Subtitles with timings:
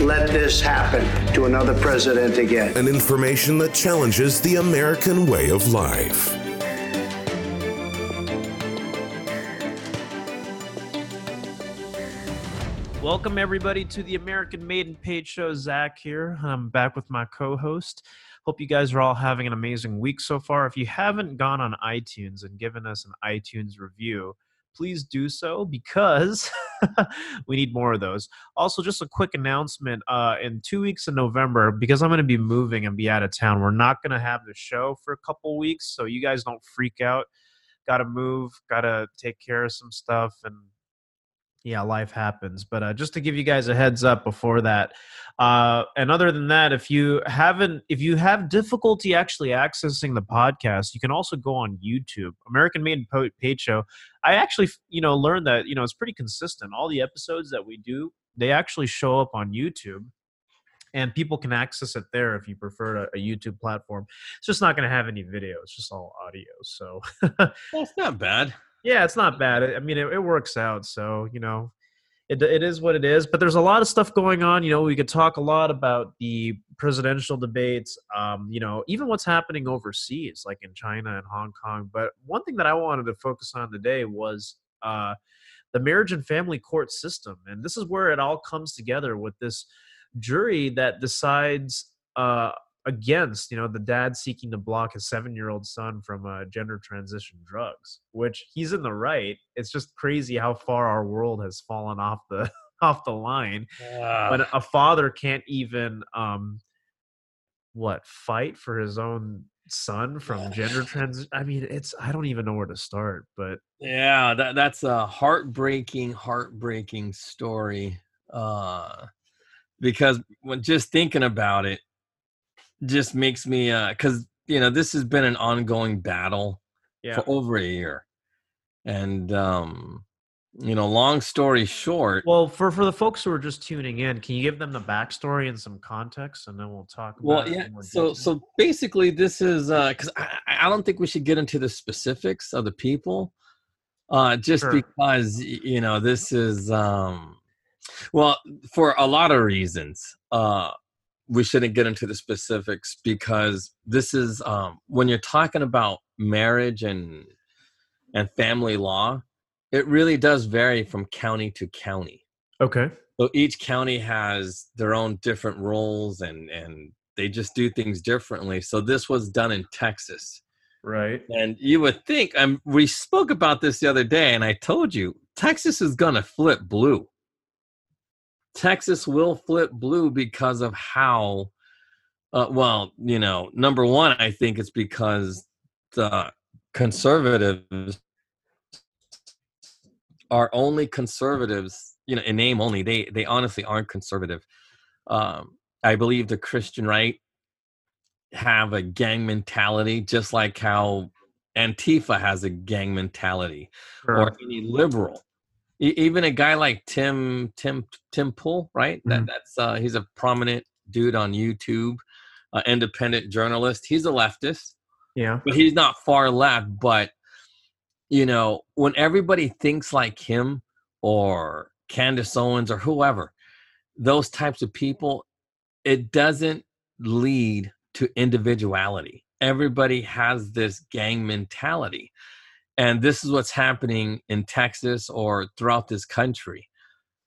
[0.00, 1.04] let this happen
[1.34, 2.76] to another president again.
[2.76, 6.36] And information that challenges the American way of life.
[13.02, 15.52] Welcome everybody to the American Made and Paid Show.
[15.54, 16.38] Zach here.
[16.42, 18.06] I'm back with my co-host.
[18.46, 20.66] Hope you guys are all having an amazing week so far.
[20.66, 24.36] If you haven't gone on iTunes and given us an iTunes review,
[24.74, 26.50] please do so because
[27.46, 28.28] we need more of those.
[28.56, 32.24] Also, just a quick announcement uh, in two weeks in November, because I'm going to
[32.24, 35.12] be moving and be out of town, we're not going to have the show for
[35.12, 35.94] a couple weeks.
[35.94, 37.26] So you guys don't freak out.
[37.88, 40.54] Got to move, got to take care of some stuff, and
[41.64, 42.64] yeah, life happens.
[42.64, 44.92] But uh, just to give you guys a heads up before that,
[45.38, 50.22] uh, and other than that, if you haven't, if you have difficulty actually accessing the
[50.22, 53.06] podcast, you can also go on YouTube, American Made
[53.40, 53.84] Paid Show.
[54.24, 56.72] I actually, you know, learned that you know it's pretty consistent.
[56.76, 60.04] All the episodes that we do, they actually show up on YouTube.
[60.94, 64.04] And people can access it there if you prefer a, a YouTube platform.
[64.36, 66.44] It's just not going to have any video; it's just all audio.
[66.62, 67.00] So
[67.72, 68.52] that's not bad.
[68.82, 69.62] Yeah, it's not bad.
[69.62, 70.84] I mean, it, it works out.
[70.84, 71.72] So you know,
[72.28, 73.26] it, it is what it is.
[73.26, 74.62] But there's a lot of stuff going on.
[74.62, 77.98] You know, we could talk a lot about the presidential debates.
[78.16, 81.90] Um, you know, even what's happening overseas, like in China and Hong Kong.
[81.92, 85.14] But one thing that I wanted to focus on today was uh,
[85.72, 89.34] the marriage and family court system, and this is where it all comes together with
[89.38, 89.66] this
[90.18, 92.52] jury that decides uh,
[92.86, 96.44] against you know the dad seeking to block his seven year old son from uh,
[96.46, 99.36] gender transition drugs which he's in the right.
[99.56, 102.50] It's just crazy how far our world has fallen off the
[102.82, 103.66] off the line.
[103.80, 106.60] Uh, when a father can't even um
[107.74, 112.44] what fight for his own son from gender trans i mean it's i don't even
[112.44, 117.98] know where to start but yeah that, that's a heartbreaking heartbreaking story
[118.32, 119.06] uh
[119.80, 121.80] because when just thinking about it
[122.86, 126.60] just makes me uh because you know this has been an ongoing battle
[127.02, 128.04] yeah for over a year
[128.84, 130.04] and um
[130.58, 134.20] you know long story short well for for the folks who are just tuning in
[134.20, 137.48] can you give them the backstory and some context and then we'll talk about well
[137.48, 138.14] yeah so detail.
[138.14, 141.68] so basically this is uh because I, I don't think we should get into the
[141.68, 143.32] specifics of the people
[144.10, 144.72] uh just Sure.
[144.72, 147.36] because you know this is um
[148.12, 148.38] well
[148.74, 150.70] for a lot of reasons uh
[151.28, 156.82] we shouldn't get into the specifics because this is um when you're talking about marriage
[156.82, 157.24] and
[158.14, 159.22] and family law
[159.72, 162.26] it really does vary from county to county.
[162.60, 162.90] Okay.
[163.18, 168.60] So each county has their own different rules and and they just do things differently.
[168.60, 170.42] So this was done in texas.
[170.84, 171.22] Right.
[171.28, 174.94] And you would think um, we spoke about this the other day and i told
[174.94, 177.06] you texas is going to flip blue
[178.54, 181.50] texas will flip blue because of how
[182.32, 185.46] uh, well you know number one i think it's because
[185.94, 186.30] the
[186.74, 188.00] conservatives
[190.30, 192.82] are only conservatives you know in name only.
[192.82, 194.44] They they honestly aren't conservative.
[195.06, 197.16] Um i believe the christian right
[198.32, 201.10] have a gang mentality just like how
[201.56, 203.68] antifa has a gang mentality
[204.06, 205.20] or any liberal
[205.90, 209.02] even a guy like tim tim tim pool right?
[209.04, 209.26] That Mhm.
[209.26, 211.96] that's uh he's a prominent dude on youtube
[212.52, 213.86] uh, independent journalist.
[213.86, 214.74] He's a leftist
[215.14, 215.40] yeah.
[215.44, 217.10] but he's not far left but
[218.10, 220.62] you know when everybody thinks like him
[221.02, 223.32] or candace owens or whoever
[223.96, 225.24] those types of people
[225.84, 226.64] it doesn't
[227.00, 229.24] lead to individuality.
[229.40, 232.12] Everybody has this gang mentality
[232.78, 236.68] and this is what's happening in texas or throughout this country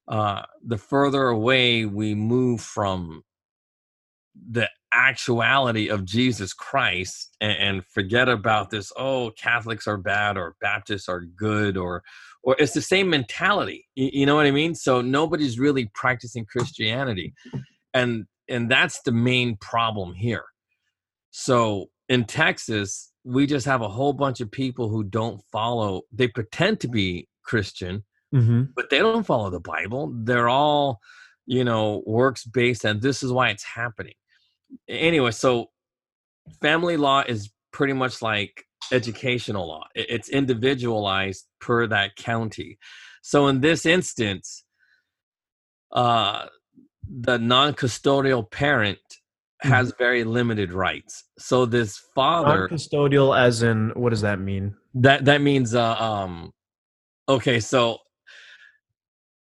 [0.08, 3.24] uh, the further away we move from
[4.50, 10.56] the actuality of Jesus Christ and, and forget about this, oh, Catholics are bad or
[10.62, 12.04] Baptists are good or
[12.44, 13.88] or it's the same mentality.
[13.96, 14.76] You, you know what I mean?
[14.76, 17.34] So nobody's really practicing Christianity.
[17.94, 20.46] And and that's the main problem here.
[21.32, 26.28] So in Texas, we just have a whole bunch of people who don't follow, they
[26.28, 28.64] pretend to be Christian, mm-hmm.
[28.76, 30.14] but they don't follow the Bible.
[30.24, 31.02] They're all
[31.46, 34.14] you know works based and this is why it's happening
[34.88, 35.68] anyway so
[36.62, 42.78] family law is pretty much like educational law it's individualized per that county
[43.22, 44.64] so in this instance
[45.92, 46.46] uh
[47.08, 49.00] the non-custodial parent
[49.66, 54.76] has very limited rights so this father Non-custodial, as in what does that mean?
[54.96, 56.52] that that means uh um
[57.30, 57.98] okay so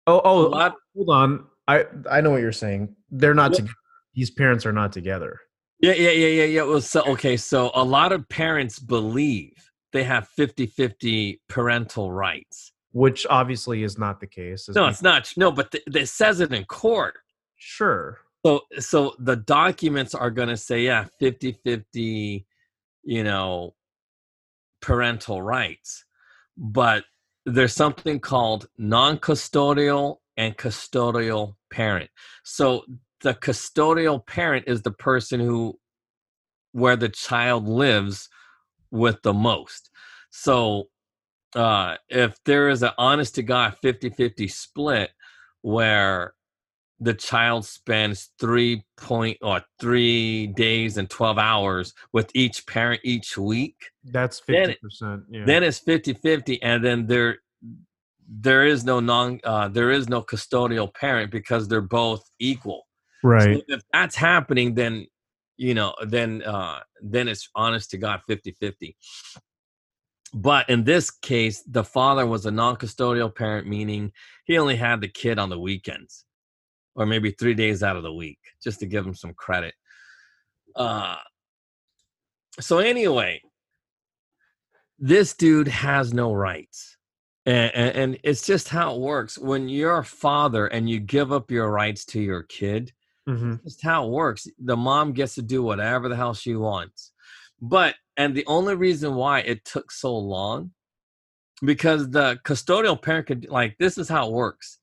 [0.06, 1.44] Oh, oh, lot hold on.
[1.68, 2.94] I I know what you're saying.
[3.10, 3.56] They're not Yeah.
[3.58, 3.74] together.
[4.14, 5.38] These parents are not together.
[5.80, 6.62] Yeah, yeah, yeah, yeah, yeah.
[6.62, 9.52] Well, so okay, so a lot of parents believe
[9.92, 12.72] they have 50-50 parental rights.
[12.92, 14.68] which obviously is not the case.
[14.74, 15.32] No, it's not.
[15.36, 17.14] No, but th- it says it in court.
[17.56, 18.18] sure.
[18.44, 22.44] So so the documents are going to say yeah, 50-50,
[23.04, 23.74] you know,
[24.80, 26.04] parental rights.
[26.56, 27.04] But
[27.46, 32.10] there's something called non-custodial and custodial parent.
[32.44, 32.84] So
[33.20, 35.78] the custodial parent is the person who
[36.72, 38.28] where the child lives
[38.90, 39.90] with the most.
[40.30, 40.88] So
[41.54, 45.10] uh if there is an honest to god 50-50 split
[45.60, 46.32] where
[47.02, 53.36] the child spends three point or three days and 12 hours with each parent each
[53.36, 55.22] week That's Then fifty it- percent.
[55.30, 55.44] Yeah.
[55.44, 57.38] then it's 50-50 and then there
[58.28, 62.86] there is no non uh there is no custodial parent because they're both equal
[63.24, 63.58] right.
[63.58, 65.06] so if that's happening then
[65.56, 68.94] you know then uh then it's honest to god 50-50
[70.34, 74.12] but in this case the father was a non-custodial parent meaning
[74.44, 76.24] he only had the kid on the weekends
[76.94, 79.74] or maybe three days out of the week just to give him some credit
[80.76, 81.16] uh
[82.60, 83.40] so anyway
[84.98, 86.96] this dude has no rights
[87.44, 91.32] and, and, and it's just how it works when you're a father and you give
[91.32, 92.92] up your rights to your kid
[93.26, 94.46] hmm just how it works.
[94.58, 97.12] The mom gets to do whatever the hell she wants.
[97.60, 100.72] But and the only reason why it took so long
[101.64, 104.78] because the custodial parent could like this is how it works.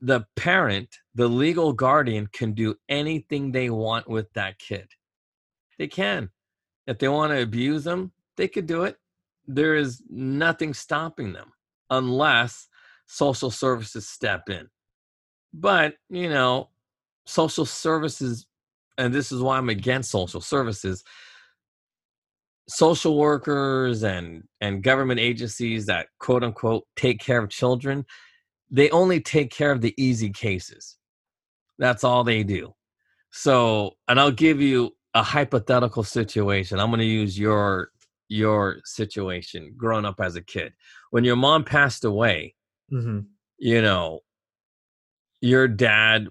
[0.00, 4.88] The parent, the legal guardian can do anything they want with that kid.
[5.78, 6.30] They can.
[6.86, 8.96] If they want to abuse them, they could do it.
[9.46, 11.52] There is nothing stopping them
[11.90, 12.68] unless
[13.06, 14.68] social services step in
[15.52, 16.68] but you know
[17.26, 18.46] social services
[18.96, 21.02] and this is why i'm against social services
[22.68, 28.04] social workers and and government agencies that quote unquote take care of children
[28.70, 30.96] they only take care of the easy cases.
[31.78, 32.74] That's all they do.
[33.30, 36.78] So and i'll give you a hypothetical situation.
[36.78, 37.90] I'm going to use your
[38.28, 40.72] your situation growing up as a kid.
[41.10, 42.54] When your mom passed away
[42.90, 43.20] hmm
[43.58, 44.20] you know,
[45.40, 46.28] your dad,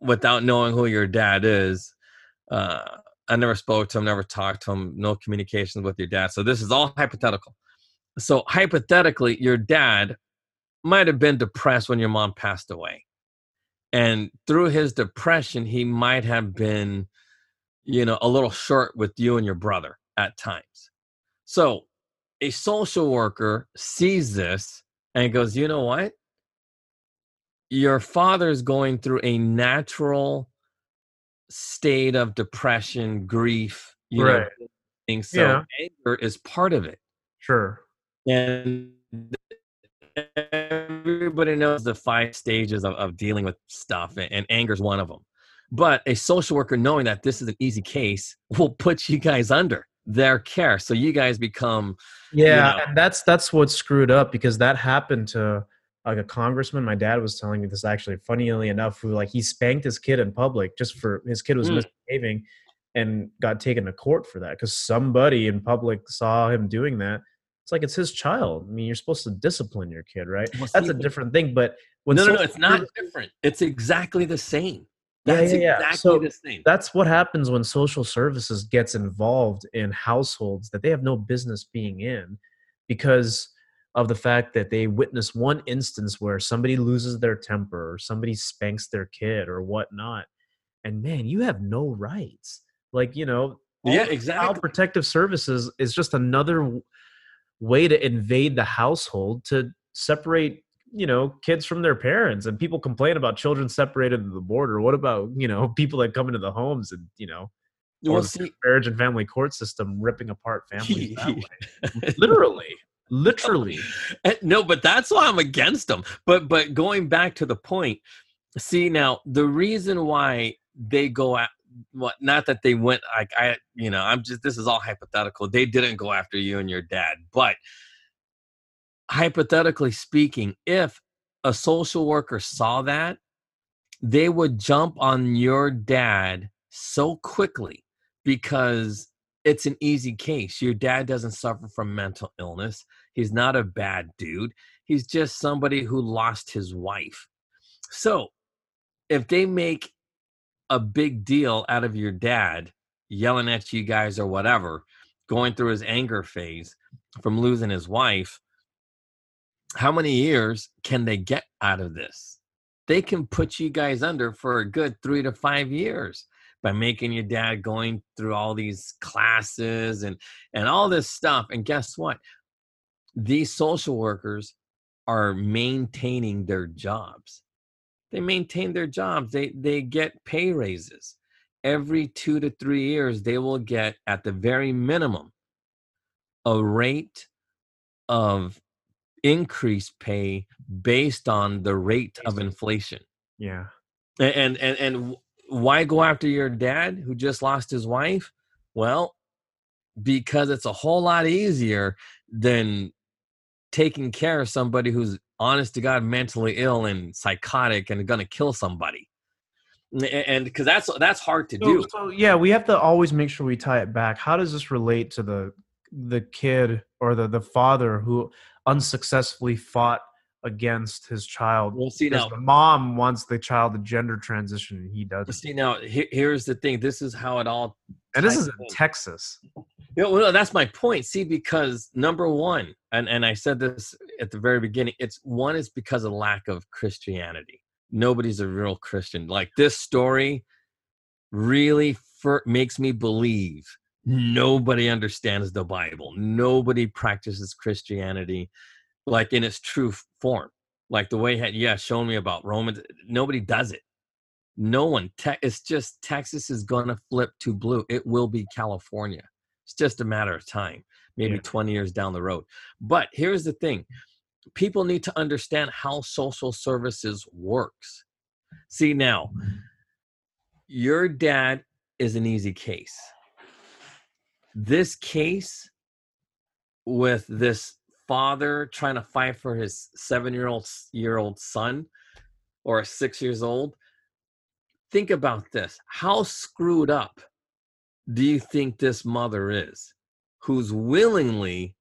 [0.00, 1.94] without knowing who your dad is,
[2.50, 2.82] uh,
[3.28, 6.32] I never spoke to him, never talked to him, no communications with your dad.
[6.32, 7.54] So this is all hypothetical.
[8.18, 10.16] So hypothetically, your dad
[10.84, 13.04] might have been depressed when your mom passed away.
[13.92, 17.08] And through his depression, he might have been,
[17.84, 20.90] you know, a little short with you and your brother at times.
[21.44, 21.86] So
[22.40, 24.82] a social worker sees this
[25.14, 26.12] and goes, you know what?
[27.70, 30.48] your father's going through a natural
[31.50, 34.52] state of depression, grief, you know, Right.
[35.08, 35.28] things.
[35.30, 35.64] So Yeah.
[35.80, 37.00] anger is part of it.
[37.38, 37.84] Sure.
[38.26, 38.92] And
[41.04, 45.00] everybody knows the five stages of, of dealing with stuff, and, and anger is one
[45.00, 45.20] of them.
[45.70, 49.50] But a social worker, knowing that this is an easy case, will put you guys
[49.50, 50.78] under their care.
[50.78, 51.96] So you guys become
[52.32, 52.84] Yeah, know.
[52.86, 55.64] and that's that's what's screwed up because that happened to
[56.04, 56.84] like a congressman.
[56.84, 60.18] My dad was telling me this actually, funnily enough, who like he spanked his kid
[60.20, 61.76] in public just for his kid was Mm.
[61.76, 62.44] misbehaving
[62.94, 67.22] and got taken to court for that because somebody in public saw him doing that.
[67.64, 68.66] It's like it's his child.
[68.68, 70.48] I mean, you're supposed to discipline your kid, right?
[70.58, 71.54] Well, That's see, a different thing.
[71.54, 73.32] But when no, no, no, it's not different.
[73.42, 74.86] It's exactly the same.
[75.24, 75.74] Yeah, That's yeah, yeah.
[75.76, 76.62] exactly So the same.
[76.66, 81.64] that's what happens when social services gets involved in households that they have no business
[81.64, 82.38] being in
[82.86, 83.48] because
[83.94, 88.34] of the fact that they witness one instance where somebody loses their temper or somebody
[88.34, 90.26] spanks their kid or whatnot
[90.82, 92.60] and man you have no rights
[92.92, 94.46] like you know Yeah, exactly.
[94.46, 96.80] child protective services is just another
[97.64, 99.56] way to invade the household to
[99.92, 100.54] separate
[100.92, 104.80] you know kids from their parents and people complain about children separated at the border
[104.80, 107.50] what about you know people that come into the homes and you know
[108.04, 112.12] Well, the see, marriage and family court system ripping apart families that way.
[112.18, 112.72] literally
[113.10, 113.78] literally
[114.24, 116.04] Eh, no, but that's why I'm against them.
[116.26, 117.98] But but going back to the point,
[118.56, 121.50] See now, the reason why they go at
[121.92, 125.48] what not that they went like I you know, I'm just this is all hypothetical.
[125.48, 127.56] They didn't go after you and your dad, but
[129.10, 131.00] hypothetically speaking, if
[131.42, 133.18] a social worker saw that,
[134.02, 137.84] they would jump on your dad so quickly
[138.24, 139.08] because
[139.44, 140.60] it's an easy case.
[140.62, 142.84] Your dad doesn't suffer from mental illness.
[143.12, 144.52] He's not a bad dude.
[144.84, 147.26] He's just somebody who lost his wife.
[147.90, 148.28] So,
[149.08, 149.93] if they make
[150.74, 152.72] a big deal out of your dad
[153.08, 154.82] yelling at you guys or whatever,
[155.28, 156.74] going through his anger phase
[157.22, 158.40] from losing his wife,
[159.76, 162.40] how many years can they get out of this?
[162.88, 166.26] They can put you guys under for a good three to five years
[166.62, 170.16] by making your dad going through all these classes and
[170.54, 171.46] and all this stuff.
[171.50, 172.18] And guess what?
[173.14, 174.54] These social workers
[175.06, 177.43] are maintaining their jobs.
[178.14, 179.32] They maintain their jobs.
[179.32, 181.16] They they get pay raises.
[181.64, 185.32] Every two to three years, they will get at the very minimum
[186.46, 187.26] a rate
[188.08, 188.60] of
[189.24, 190.46] increased pay
[190.80, 193.00] based on the rate of inflation.
[193.36, 193.64] Yeah.
[194.20, 195.16] And and and
[195.48, 198.30] why go after your dad who just lost his wife?
[198.74, 199.16] Well,
[200.00, 201.96] because it's a whole lot easier
[202.30, 202.92] than
[203.72, 208.26] taking care of somebody who's honest to God mentally ill and psychotic and going to
[208.26, 209.08] kill somebody.
[209.92, 211.86] And because that's that's hard to so, do.
[211.88, 214.18] So yeah, we have to always make sure we tie it back.
[214.18, 215.52] How does this relate to the
[215.92, 218.32] the kid or the the father who
[218.66, 220.00] unsuccessfully fought
[220.44, 221.74] against his child.
[221.74, 222.28] We'll see now.
[222.28, 225.32] The mom wants the child to gender transition, and he doesn't.
[225.32, 226.80] See now, here's the thing.
[226.80, 227.76] This is how it all.
[228.14, 229.40] And this is in Texas.
[229.96, 231.04] Yeah, well, that's my point.
[231.06, 234.94] See, because number one, and and I said this at the very beginning.
[234.98, 237.60] It's one is because of lack of Christianity.
[237.90, 239.26] Nobody's a real Christian.
[239.26, 240.44] Like this story,
[241.32, 243.64] really for, makes me believe
[244.04, 246.12] nobody understands the Bible.
[246.16, 248.50] Nobody practices Christianity
[249.06, 250.50] like in its true form.
[250.90, 252.80] Like the way, had yeah, shown me about Romans.
[253.06, 253.80] Nobody does it.
[254.56, 255.10] No one.
[255.16, 257.84] Te- it's just Texas is going to flip to blue.
[257.88, 259.22] It will be California.
[259.64, 260.84] It's just a matter of time,
[261.16, 261.40] maybe yeah.
[261.42, 262.44] 20 years down the road.
[262.80, 263.86] But here's the thing
[264.54, 268.04] people need to understand how social services works.
[268.68, 269.30] See, now,
[270.68, 271.64] your dad
[271.98, 272.94] is an easy case
[274.54, 275.68] this case
[276.86, 277.74] with this
[278.06, 281.86] father trying to fight for his seven year old year old son
[282.64, 283.74] or six years old
[284.90, 287.20] think about this how screwed up
[288.12, 289.94] do you think this mother is
[290.38, 291.74] who's willingly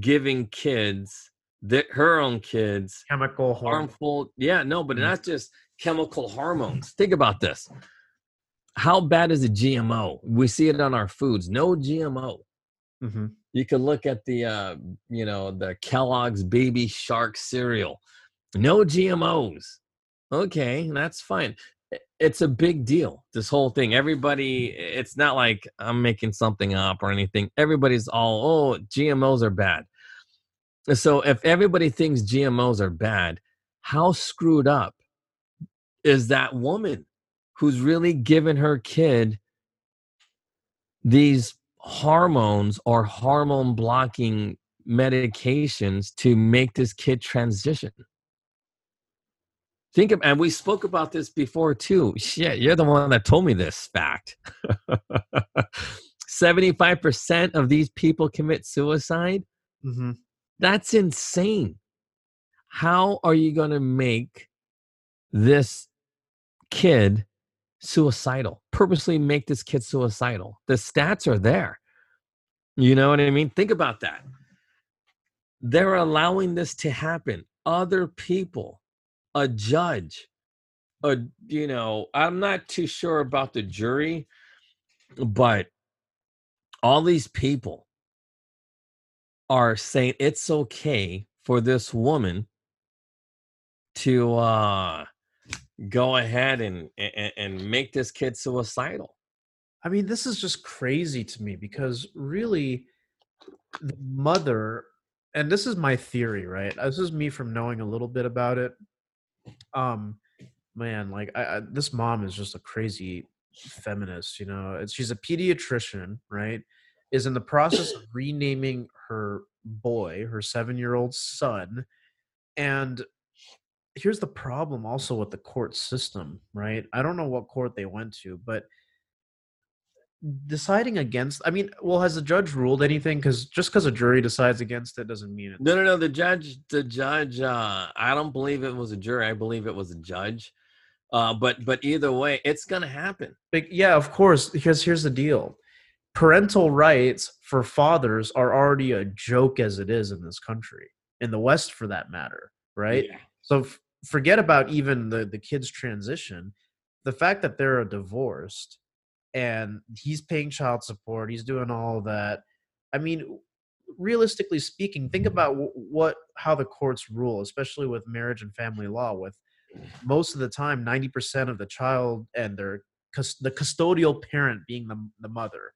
[0.00, 1.30] giving kids
[1.62, 5.00] that her own kids chemical harmful yeah no but mm.
[5.00, 7.68] not just chemical hormones think about this
[8.76, 10.20] how bad is a GMO?
[10.22, 11.48] We see it on our foods.
[11.48, 12.38] No GMO.
[13.02, 13.26] Mm-hmm.
[13.52, 14.76] You could look at the, uh,
[15.08, 18.00] you know, the Kellogg's Baby Shark cereal.
[18.54, 19.64] No GMOs.
[20.32, 21.56] Okay, that's fine.
[22.18, 23.24] It's a big deal.
[23.34, 23.94] This whole thing.
[23.94, 24.68] Everybody.
[24.68, 27.50] It's not like I'm making something up or anything.
[27.56, 29.84] Everybody's all, oh, GMOs are bad.
[30.94, 33.40] So if everybody thinks GMOs are bad,
[33.82, 34.94] how screwed up
[36.02, 37.06] is that woman?
[37.62, 39.38] who's really given her kid
[41.04, 44.56] these hormones or hormone blocking
[44.88, 47.90] medications to make this kid transition.
[49.94, 52.14] Think of, and we spoke about this before too.
[52.16, 54.36] Shit, you're the one that told me this fact.
[56.30, 59.42] 75% of these people commit suicide.
[59.84, 60.12] Mm-hmm.
[60.60, 61.76] That's insane.
[62.68, 64.48] How are you going to make
[65.32, 65.88] this
[66.70, 67.26] kid
[67.82, 70.60] suicidal, purposely make this kid suicidal.
[70.68, 71.80] The stats are there.
[72.76, 73.50] You know what I mean?
[73.50, 74.24] Think about that.
[75.60, 77.44] They're allowing this to happen.
[77.66, 78.80] Other people,
[79.34, 80.28] a judge,
[81.04, 84.26] a you know, I'm not too sure about the jury,
[85.16, 85.66] but
[86.82, 87.86] all these people
[89.50, 92.46] are saying it's okay for this woman
[93.94, 95.04] to uh
[95.88, 99.16] go ahead and, and and make this kid suicidal.
[99.84, 102.86] I mean this is just crazy to me because really
[103.80, 104.84] the mother
[105.34, 106.74] and this is my theory right?
[106.76, 108.72] This is me from knowing a little bit about it.
[109.74, 110.18] Um
[110.74, 114.84] man like I, I this mom is just a crazy feminist you know?
[114.86, 116.60] She's a pediatrician right?
[117.10, 121.86] Is in the process of renaming her boy her seven year old son
[122.56, 123.02] and
[123.94, 126.86] here's the problem also with the court system, right?
[126.92, 128.64] I don't know what court they went to, but
[130.46, 134.20] deciding against i mean well has the judge ruled anything because just because a jury
[134.20, 135.96] decides against it doesn't mean it No, no, no.
[135.96, 137.40] The judge, the judge.
[137.40, 139.26] Uh, I don't believe it was a jury.
[139.26, 140.52] I believe it was a judge.
[141.12, 143.34] Uh, but but either way, it's gonna happen.
[143.52, 144.48] Like, yeah, of course.
[144.48, 145.58] Because here's the deal:
[146.14, 150.88] parental rights for fathers are already a joke as it is in this country,
[151.20, 153.06] in the West, for that matter, right?
[153.10, 153.18] Yeah.
[153.42, 156.54] So f- forget about even the the kids' transition.
[157.04, 158.78] The fact that they're divorced
[159.34, 162.40] and he's paying child support, he's doing all that.
[162.92, 163.40] I mean,
[163.98, 169.14] realistically speaking, think about what how the courts rule, especially with marriage and family law.
[169.14, 169.36] With
[170.04, 172.82] most of the time, ninety percent of the child and their
[173.40, 175.72] the custodial parent being the the mother,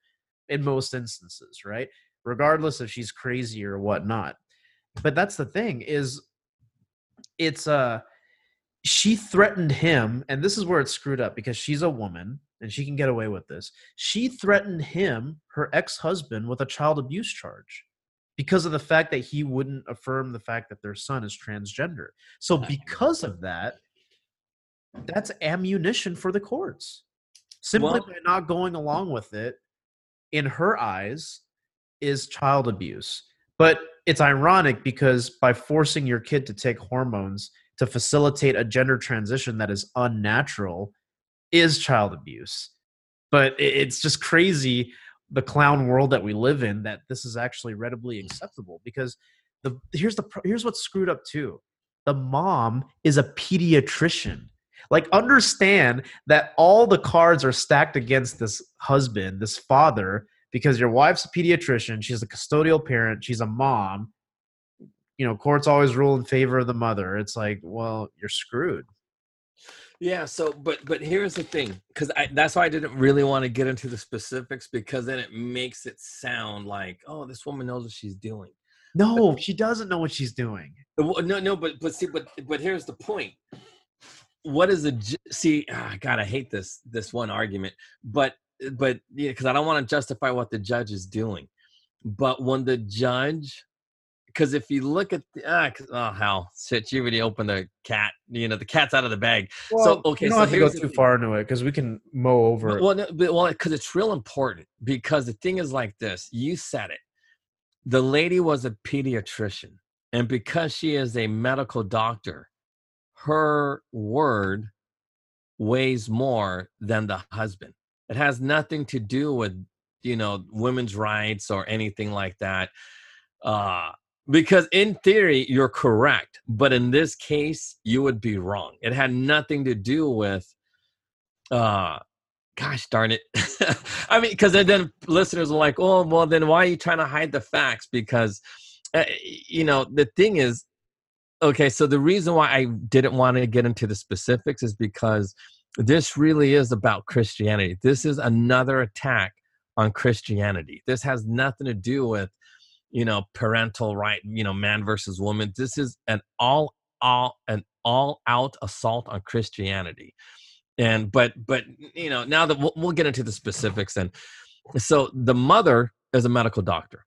[0.49, 1.89] in most instances, right?
[2.25, 4.37] Regardless if she's crazy or whatnot.
[5.03, 6.21] But that's the thing is,
[7.39, 8.01] it's uh
[8.85, 12.73] she threatened him, and this is where it's screwed up because she's a woman and
[12.73, 13.73] she can get away with this.
[13.97, 17.85] She threatened him, her ex husband, with a child abuse charge
[18.37, 22.09] because of the fact that he wouldn't affirm the fact that their son is transgender.
[22.39, 23.75] So, because of that,
[25.07, 27.05] that's ammunition for the courts.
[27.61, 29.57] Simply Well- by not going along with it,
[30.33, 31.41] in her eyes,
[32.01, 33.23] is child abuse.
[33.59, 38.97] But it's ironic because by forcing your kid to take hormones to facilitate a gender
[38.97, 40.93] transition that is unnatural
[41.53, 42.71] is child abuse.
[43.31, 44.93] But it's just crazy
[45.31, 48.27] the clown world that we live in that this is actually readily hmm.
[48.27, 49.17] acceptable because
[49.65, 51.61] the here's the here's what's screwed up too.
[52.05, 54.49] The mom is a pediatrician.
[54.91, 60.89] Like understand that all the cards are stacked against this husband, this father because your
[60.89, 64.11] wife's a pediatrician, she's a custodial parent, she's a mom.
[65.19, 67.19] You know, courts always rule in favor of the mother.
[67.19, 68.87] It's like, well, you're screwed.
[70.01, 70.25] Yeah.
[70.25, 73.67] So, but but here's the thing, because that's why I didn't really want to get
[73.67, 77.93] into the specifics because then it makes it sound like, oh, this woman knows what
[77.93, 78.51] she's doing.
[78.95, 80.73] No, she doesn't know what she's doing.
[80.99, 83.35] Uh, well, No, no, but but see, but but here's the point.
[84.45, 84.99] What is a
[85.31, 85.67] see?
[85.71, 88.37] ah, God, I hate this this one argument, but
[88.73, 91.49] but yeah, because I don't want to justify what the judge is doing.
[92.05, 93.65] But when the judge,
[94.27, 98.13] because if you look at the, ah, oh hell, shit, you already opened the cat.
[98.29, 99.51] You know, the cat's out of the bag.
[99.69, 102.01] so okay, you don't so have to go too far into it because we can
[102.13, 102.79] mow over.
[102.79, 102.83] it.
[102.83, 104.67] Well, no, but, well, because it's real important.
[104.85, 106.99] Because the thing is like this: you said it.
[107.85, 109.73] The lady was a pediatrician,
[110.13, 112.49] and because she is a medical doctor,
[113.25, 114.69] her word
[115.59, 117.75] weighs more than the husband.
[118.09, 119.65] It has nothing to do with
[120.03, 122.71] you know women's rights or anything like that.
[123.43, 123.91] Uh,
[124.29, 128.77] because in theory you're correct, but in this case you would be wrong.
[128.83, 130.53] It had nothing to do with
[131.51, 131.99] uh
[132.57, 133.21] gosh darn it
[134.09, 137.05] i mean because then listeners are like oh well then why are you trying to
[137.05, 138.41] hide the facts because
[138.95, 139.05] uh,
[139.47, 140.65] you know the thing is
[141.43, 145.35] okay so the reason why i didn't want to get into the specifics is because
[145.77, 147.79] this really is about christianity.
[147.83, 149.33] This is another attack
[149.77, 150.83] on christianity.
[150.87, 152.31] This has nothing to do with
[152.91, 155.53] you know parental right you know man versus woman.
[155.57, 160.15] This is an all all an all out assault on christianity.
[160.79, 164.11] And but but you know now that we'll, we'll get into the specifics and
[164.79, 167.05] so the mother is a medical doctor.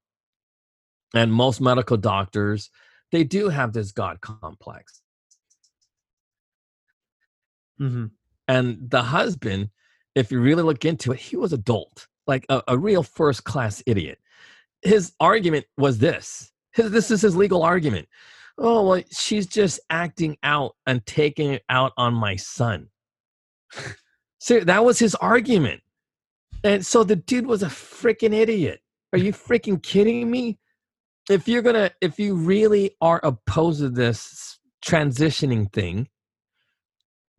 [1.16, 2.70] And most medical doctors
[3.12, 5.02] they do have this god complex.
[7.80, 8.08] Hmm
[8.50, 9.70] and the husband
[10.16, 13.44] if you really look into it he was a dolt like a, a real first
[13.44, 14.20] class idiot.
[14.84, 18.08] His argument was this his, this is his legal argument.
[18.58, 22.90] Oh well she's just acting out and taking it out on my son.
[24.42, 25.82] So that was his argument.
[26.64, 28.80] And so the dude was a freaking idiot.
[29.12, 30.60] Are you freaking kidding me?
[31.30, 36.08] If you're gonna if you really are opposed to this transitioning thing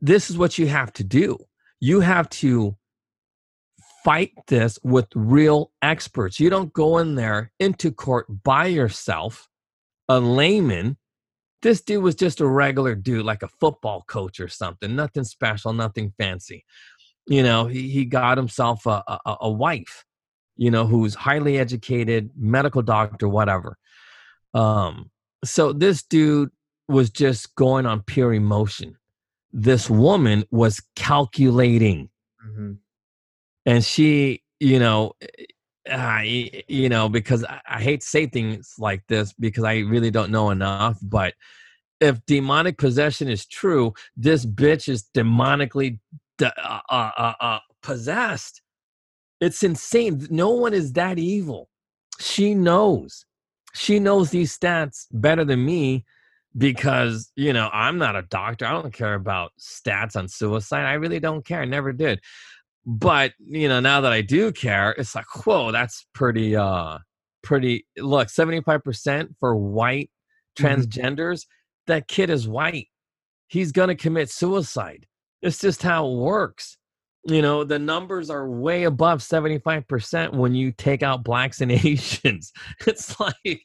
[0.00, 1.38] this is what you have to do.
[1.80, 2.76] You have to
[4.04, 6.40] fight this with real experts.
[6.40, 9.48] You don't go in there into court by yourself
[10.08, 10.96] a layman.
[11.62, 15.72] This dude was just a regular dude like a football coach or something nothing special
[15.72, 16.64] nothing fancy.
[17.26, 20.04] You know he, he got himself a, a, a wife
[20.56, 23.76] you know who's highly educated medical doctor whatever.
[24.54, 25.10] Um
[25.44, 26.50] so this dude
[26.88, 28.96] was just going on pure emotion
[29.52, 32.08] this woman was calculating
[32.42, 32.72] hmm
[33.66, 35.12] and she you know
[35.90, 40.10] I, you know because I, I hate to say things like this because i really
[40.10, 41.34] don't know enough but
[42.00, 45.98] if demonic possession is true, this bitch is demonically
[46.42, 48.62] uh, uh, uh, uh, possessed.
[49.40, 50.26] It's insane.
[50.30, 51.68] No one is that evil.
[52.18, 53.24] She knows.
[53.74, 56.04] She knows these stats better than me
[56.56, 58.66] because, you know, I'm not a doctor.
[58.66, 60.84] I don't care about stats on suicide.
[60.84, 61.62] I really don't care.
[61.62, 62.20] I never did.
[62.86, 66.98] But, you know, now that I do care, it's like, whoa, that's pretty, uh,
[67.42, 67.86] pretty.
[67.98, 70.10] Look, 75% for white
[70.58, 70.66] mm-hmm.
[70.66, 71.92] transgenders, mm-hmm.
[71.92, 72.88] that kid is white.
[73.48, 75.06] He's to commit suicide.
[75.42, 76.78] It's just how it works
[77.24, 82.52] you know the numbers are way above 75% when you take out blacks and asians
[82.86, 83.62] it's like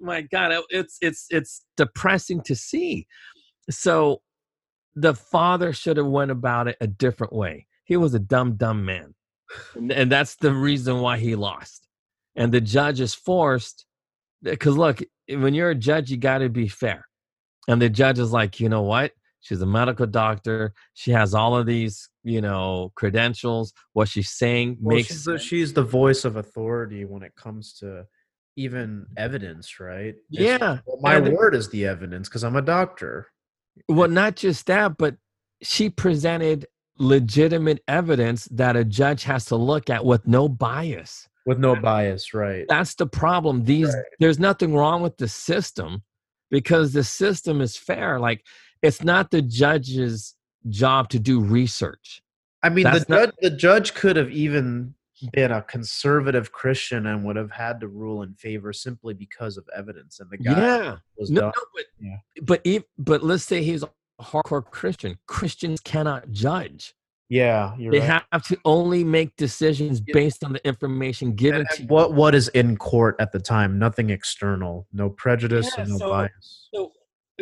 [0.00, 3.06] my god it's it's it's depressing to see.
[3.70, 4.22] So
[4.94, 7.66] the father should have went about it a different way.
[7.84, 9.14] He was a dumb dumb man.
[9.76, 11.86] And that's the reason why he lost.
[12.36, 13.86] And the judge is forced
[14.42, 17.06] because look when you're a judge you got to be fair.
[17.68, 19.12] And the judge is like you know what?
[19.40, 20.72] She's a medical doctor.
[20.94, 23.72] She has all of these you know credentials.
[23.92, 27.74] What she's saying well, makes she's the, she's the voice of authority when it comes
[27.74, 28.06] to
[28.56, 30.14] even evidence right?
[30.30, 33.28] Yeah well, my and word is the evidence because i'm a doctor.
[33.88, 35.16] Well not just that but
[35.62, 36.66] she presented
[36.98, 41.28] legitimate evidence that a judge has to look at with no bias.
[41.46, 42.64] With no bias right.
[42.68, 43.64] that's the problem.
[43.64, 44.04] These right.
[44.20, 46.02] there's nothing wrong with the system
[46.50, 48.18] because the system is fair.
[48.20, 48.44] Like
[48.82, 50.34] it's not the judge's
[50.68, 52.22] job to do research.
[52.62, 54.94] I mean, the judge, the judge could have even
[55.32, 59.68] been a conservative Christian and would have had to rule in favor simply because of
[59.76, 60.20] evidence.
[60.20, 60.96] And the guy yeah.
[61.18, 62.16] was no, no but, yeah.
[62.42, 65.18] but if, but let's say he's a hardcore Christian.
[65.26, 66.94] Christians cannot judge.
[67.30, 68.22] Yeah, they right.
[68.32, 72.34] have to only make decisions based on the information given and, and to what what
[72.34, 73.78] is in court at the time.
[73.78, 76.68] Nothing external, no prejudice yeah, and no so, bias.
[76.72, 76.92] So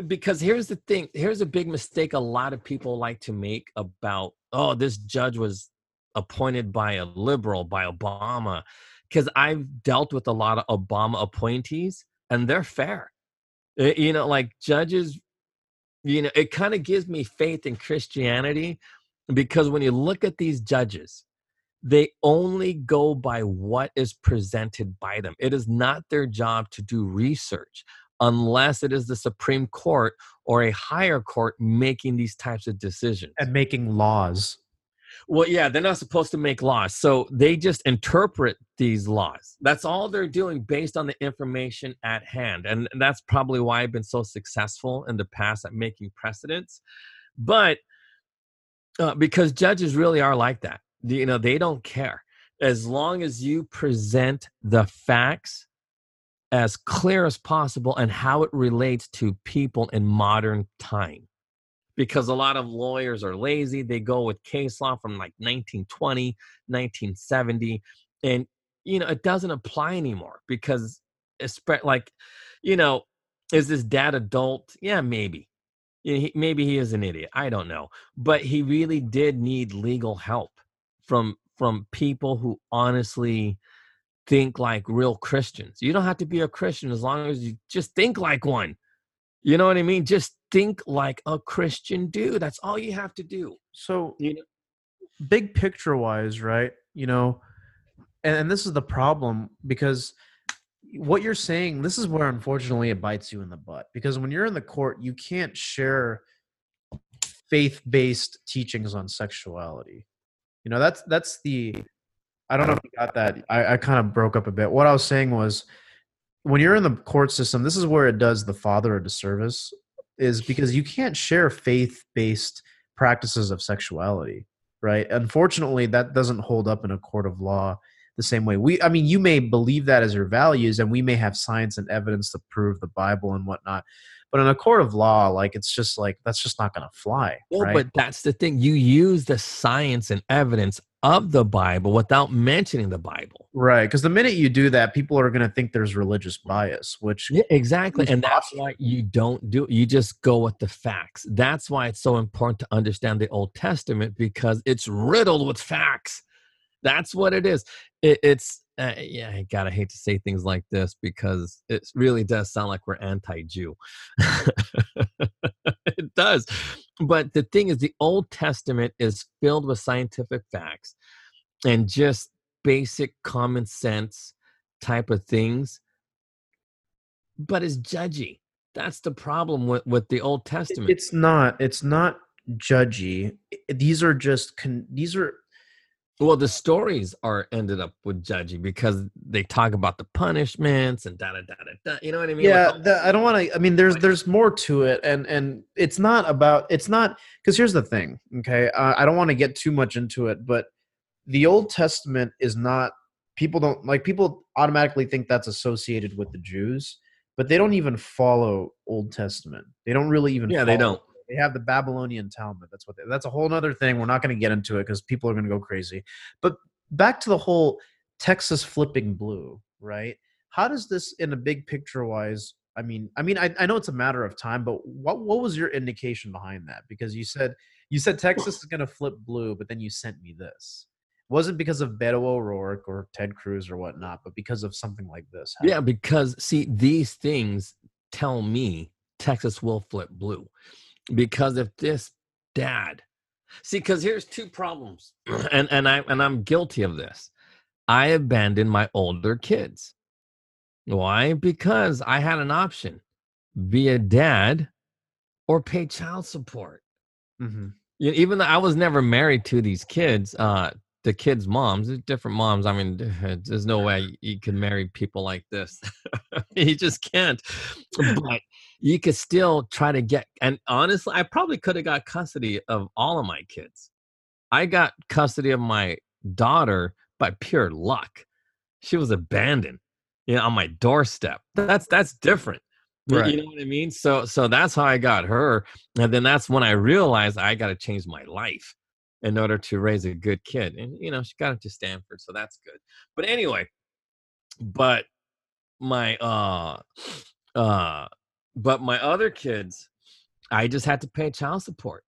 [0.06, 3.68] because here's the thing here's a big mistake a lot of people like to make
[3.76, 5.68] about oh this judge was
[6.14, 8.62] appointed by a liberal by obama
[9.08, 13.12] because i've dealt with a lot of obama appointees and they're fair.
[13.76, 15.18] You know like judges
[16.04, 18.78] you know it kind of gives me faith in christianity
[19.32, 21.24] because when you look at these judges
[21.82, 25.34] they only go by what is presented by them.
[25.38, 27.84] It is not their job to do research
[28.20, 33.32] unless it is the Supreme Court or a higher court making these types of decisions.
[33.38, 34.58] And making laws.
[35.32, 36.94] Well, yeah, they're not supposed to make laws.
[36.94, 39.56] So they just interpret these laws.
[39.62, 42.66] That's all they're doing based on the information at hand.
[42.66, 46.82] And that's probably why I've been so successful in the past at making precedents.
[47.38, 47.78] But
[48.98, 52.22] uh, because judges really are like that, you know, they don't care.
[52.60, 55.66] As long as you present the facts
[56.50, 61.26] as clear as possible and how it relates to people in modern time
[61.96, 66.36] because a lot of lawyers are lazy they go with case law from like 1920
[66.66, 67.82] 1970
[68.24, 68.46] and
[68.84, 71.00] you know it doesn't apply anymore because
[71.84, 72.10] like
[72.62, 73.02] you know
[73.52, 75.48] is this dad adult yeah maybe
[76.34, 80.50] maybe he is an idiot i don't know but he really did need legal help
[81.06, 83.58] from from people who honestly
[84.26, 85.78] think like real Christians.
[85.80, 88.76] You don't have to be a Christian as long as you just think like one.
[89.42, 90.04] You know what I mean?
[90.04, 92.40] Just think like a Christian dude.
[92.40, 93.56] That's all you have to do.
[93.72, 94.42] So, you know,
[95.28, 96.72] big picture wise, right?
[96.94, 97.40] You know,
[98.22, 100.14] and, and this is the problem because
[100.94, 103.86] what you're saying, this is where unfortunately it bites you in the butt.
[103.94, 106.20] Because when you're in the court, you can't share
[107.48, 110.06] faith based teachings on sexuality.
[110.64, 111.74] You know, that's that's the
[112.48, 113.44] I don't know if you got that.
[113.48, 114.70] I, I kind of broke up a bit.
[114.70, 115.64] What I was saying was
[116.42, 119.72] when you're in the court system, this is where it does the father a disservice,
[120.22, 122.62] is because you can't share faith based
[122.96, 124.46] practices of sexuality,
[124.80, 125.10] right?
[125.10, 127.78] Unfortunately, that doesn't hold up in a court of law
[128.16, 128.56] the same way.
[128.56, 131.78] We, I mean, you may believe that as your values, and we may have science
[131.78, 133.84] and evidence to prove the Bible and whatnot.
[134.32, 136.98] But in a court of law, like it's just like that's just not going to
[136.98, 137.38] fly.
[137.50, 137.74] Well, right?
[137.74, 138.58] but that's the thing.
[138.58, 143.48] You use the science and evidence of the Bible without mentioning the Bible.
[143.52, 143.84] Right.
[143.84, 147.28] Because the minute you do that, people are going to think there's religious bias, which.
[147.30, 148.06] Yeah, exactly.
[148.08, 151.26] And that's why you don't do You just go with the facts.
[151.28, 156.22] That's why it's so important to understand the Old Testament because it's riddled with facts.
[156.82, 157.64] That's what it is.
[158.00, 158.61] It, it's.
[158.78, 162.68] Uh, yeah, I gotta hate to say things like this because it really does sound
[162.68, 163.76] like we're anti-Jew.
[165.86, 166.46] it does,
[167.00, 170.94] but the thing is, the Old Testament is filled with scientific facts
[171.66, 172.30] and just
[172.64, 174.34] basic common sense
[174.80, 175.80] type of things,
[177.38, 178.40] but it's judgy.
[178.74, 180.90] That's the problem with with the Old Testament.
[180.90, 181.60] It's not.
[181.60, 182.18] It's not
[182.56, 183.36] judgy.
[183.68, 184.56] These are just.
[184.56, 185.34] Con- these are.
[186.22, 191.18] Well, the stories are ended up with judgy because they talk about the punishments and
[191.18, 191.72] da da da da.
[191.84, 192.46] da you know what I mean?
[192.46, 193.54] Yeah, all- the, I don't want to.
[193.54, 196.66] I mean, there's there's more to it, and and it's not about.
[196.70, 198.18] It's not because here's the thing.
[198.38, 200.66] Okay, uh, I don't want to get too much into it, but
[201.26, 202.92] the Old Testament is not.
[203.36, 204.04] People don't like.
[204.04, 206.98] People automatically think that's associated with the Jews,
[207.36, 209.66] but they don't even follow Old Testament.
[209.86, 210.50] They don't really even.
[210.50, 211.00] Yeah, they don't.
[211.32, 212.68] They have the Babylonian Talmud.
[212.70, 212.96] That's what.
[212.96, 213.98] They, that's a whole other thing.
[213.98, 216.04] We're not going to get into it because people are going to go crazy.
[216.42, 216.56] But
[216.90, 217.80] back to the whole
[218.18, 220.16] Texas flipping blue, right?
[220.50, 223.76] How does this, in a big picture wise, I mean, I mean, I, I know
[223.76, 226.82] it's a matter of time, but what what was your indication behind that?
[226.88, 227.54] Because you said
[227.90, 230.86] you said Texas is going to flip blue, but then you sent me this.
[231.28, 235.06] It wasn't because of Beto O'Rourke or Ted Cruz or whatnot, but because of something
[235.08, 235.54] like this.
[235.62, 237.74] Yeah, because see, these things
[238.10, 240.48] tell me Texas will flip blue.
[241.14, 242.10] Because if this
[242.54, 243.02] dad,
[243.62, 245.14] see, because here's two problems,
[245.52, 247.30] and and I and I'm guilty of this.
[247.88, 249.94] I abandoned my older kids.
[250.86, 251.34] Why?
[251.34, 253.00] Because I had an option:
[253.68, 254.68] be a dad
[255.48, 256.82] or pay child support.
[257.38, 260.70] hmm You know, even though I was never married to these kids, uh,
[261.04, 262.66] the kids' moms, different moms.
[262.66, 262.96] I mean,
[263.44, 265.80] there's no way you can marry people like this.
[266.56, 267.42] you just can't.
[267.96, 268.40] But
[268.82, 270.26] you could still try to get.
[270.42, 273.90] And honestly, I probably could have got custody of all of my kids.
[274.50, 275.96] I got custody of my
[276.34, 278.26] daughter by pure luck.
[278.80, 279.78] She was abandoned,
[280.26, 281.40] you know, on my doorstep.
[281.54, 282.60] That's that's different.
[283.06, 283.30] You- Right.
[283.32, 283.90] You know what I mean?
[283.90, 285.64] So so that's how I got her.
[285.98, 288.74] And then that's when I realized I got to change my life
[289.22, 290.74] in order to raise a good kid.
[290.76, 292.78] And you know, she got into Stanford, so that's good.
[293.16, 293.68] But anyway,
[294.60, 295.04] but
[295.80, 296.78] my uh
[297.56, 298.06] uh
[298.54, 299.88] but my other kids,
[300.50, 302.04] I just had to pay child support.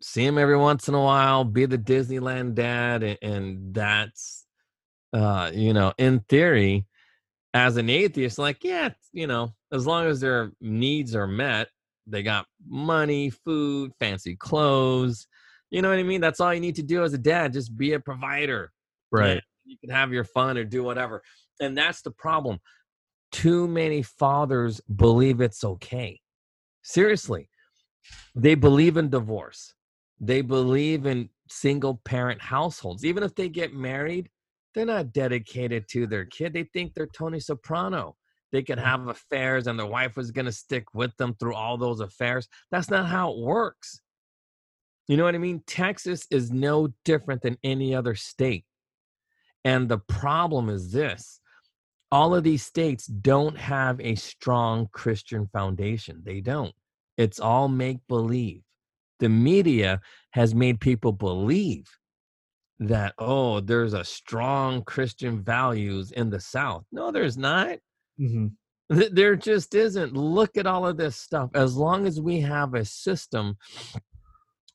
[0.00, 4.46] See him every once in a while, be the Disneyland dad, and, and that's
[5.12, 6.86] uh, you know, in theory,
[7.54, 11.68] as an atheist, like, yeah, you know, as long as their needs are met,
[12.06, 15.26] they got money, food, fancy clothes.
[15.70, 16.20] You know what I mean?
[16.20, 17.52] That's all you need to do as a dad.
[17.52, 18.72] Just be a provider.
[19.10, 19.42] Right.
[19.64, 21.22] You can have your fun or do whatever.
[21.60, 22.58] And that's the problem.
[23.32, 26.20] Too many fathers believe it's okay.
[26.82, 27.48] Seriously.
[28.34, 29.74] They believe in divorce.
[30.20, 33.04] They believe in single parent households.
[33.04, 34.28] Even if they get married,
[34.74, 36.52] they're not dedicated to their kid.
[36.52, 38.16] They think they're Tony Soprano.
[38.52, 38.84] They could mm.
[38.84, 42.48] have affairs and their wife was going to stick with them through all those affairs.
[42.70, 44.00] That's not how it works.
[45.08, 45.62] You know what I mean?
[45.66, 48.64] Texas is no different than any other state.
[49.64, 51.40] And the problem is this
[52.12, 56.20] all of these states don't have a strong Christian foundation.
[56.22, 56.74] They don't.
[57.16, 58.60] It's all make believe.
[59.18, 60.00] The media
[60.32, 61.86] has made people believe
[62.80, 66.84] that, oh, there's a strong Christian values in the South.
[66.92, 67.78] No, there's not.
[68.18, 68.48] hmm
[68.90, 70.14] There just isn't.
[70.14, 71.48] Look at all of this stuff.
[71.54, 73.56] As long as we have a system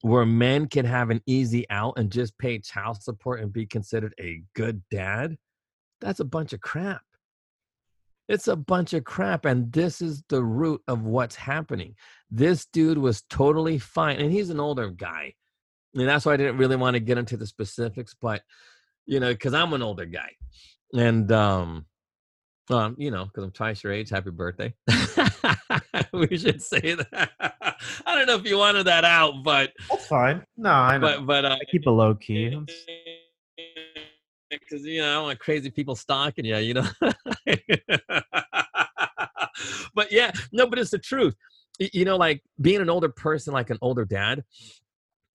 [0.01, 4.15] where men can have an easy out and just pay child support and be considered
[4.19, 5.37] a good dad,
[6.01, 7.01] that's a bunch of crap.
[8.27, 9.45] It's a bunch of crap.
[9.45, 11.95] And this is the root of what's happening.
[12.29, 14.17] This dude was totally fine.
[14.19, 15.33] And he's an older guy.
[15.95, 18.41] And that's why I didn't really want to get into the specifics, but
[19.05, 20.31] you know, because I'm an older guy.
[20.93, 21.85] And um,
[22.69, 24.09] um, you know, because I'm twice your age.
[24.09, 24.73] Happy birthday.
[26.13, 27.31] we should say that.
[28.05, 30.43] I don't know if you wanted that out, but That's fine.
[30.57, 31.07] No, I know.
[31.07, 32.59] but but uh, I keep a low key.
[34.49, 36.87] Because you know I don't want crazy people stalking you, you know.
[39.93, 41.35] but yeah, no, but it's the truth.
[41.79, 44.43] You know, like being an older person, like an older dad.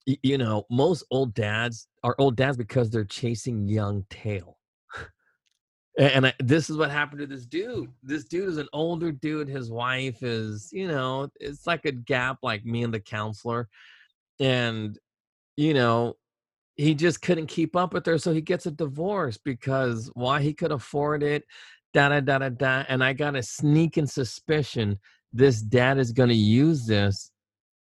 [0.06, 4.58] You know, most old dads are old dads because they're chasing young tail.
[5.98, 7.90] And I, this is what happened to this dude.
[8.02, 9.46] This dude is an older dude.
[9.46, 13.68] His wife is, you know, it's like a gap, like me and the counselor.
[14.40, 14.98] And,
[15.58, 16.16] you know,
[16.76, 18.18] he just couldn't keep up with her.
[18.18, 21.44] So he gets a divorce because why he could afford it,
[21.92, 22.84] da da da da da.
[22.88, 24.98] And I got a sneaking suspicion
[25.32, 27.30] this dad is going to use this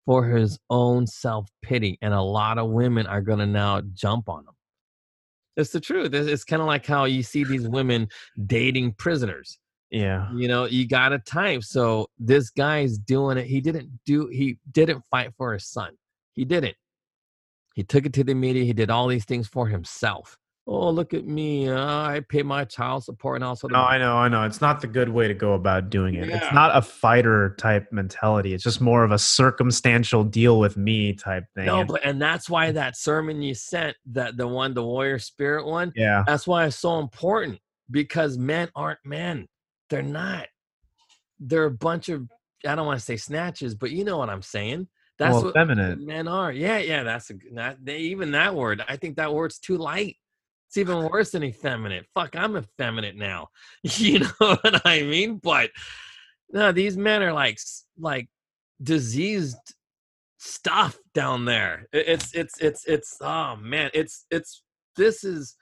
[0.04, 1.98] for his own self pity.
[2.02, 4.54] And a lot of women are going to now jump on him.
[5.56, 6.14] It's the truth.
[6.14, 8.08] It's, kind of like how you see these women
[8.46, 9.58] dating prisoners.
[9.90, 10.32] yeah.
[10.32, 11.64] You know, you got a type.
[11.64, 13.46] So this guy's doing it.
[13.46, 15.90] He didn't do, he didn't fight for his son.
[16.34, 16.76] He didn't.
[17.78, 18.64] He took it to the media.
[18.64, 20.36] He did all these things for himself.
[20.66, 23.68] oh look at me, uh, I pay my child support and also.
[23.68, 24.42] No, I know, I know.
[24.42, 26.28] It's not the good way to go about doing it.
[26.28, 28.52] It's not a fighter type mentality.
[28.52, 31.66] It's just more of a circumstantial deal with me type thing.
[31.66, 35.64] No, but and that's why that sermon you sent, that the one, the warrior spirit
[35.64, 37.60] one, yeah, that's why it's so important
[37.92, 39.46] because men aren't men.
[39.88, 40.48] They're not.
[41.38, 42.26] They're a bunch of
[42.66, 44.88] I don't want to say snatches, but you know what I'm saying.
[45.18, 46.06] That's well, what feminine.
[46.06, 46.52] men are.
[46.52, 47.02] Yeah, yeah.
[47.02, 48.84] That's a not they, even that word.
[48.88, 50.16] I think that word's too light.
[50.68, 52.06] It's even worse than effeminate.
[52.14, 53.48] Fuck, I'm effeminate now.
[53.82, 55.36] You know what I mean?
[55.42, 55.70] But
[56.50, 57.58] no, these men are like
[57.98, 58.28] like
[58.82, 59.56] diseased
[60.38, 61.88] stuff down there.
[61.92, 64.62] It's it's it's it's oh man, it's it's
[64.96, 65.56] this is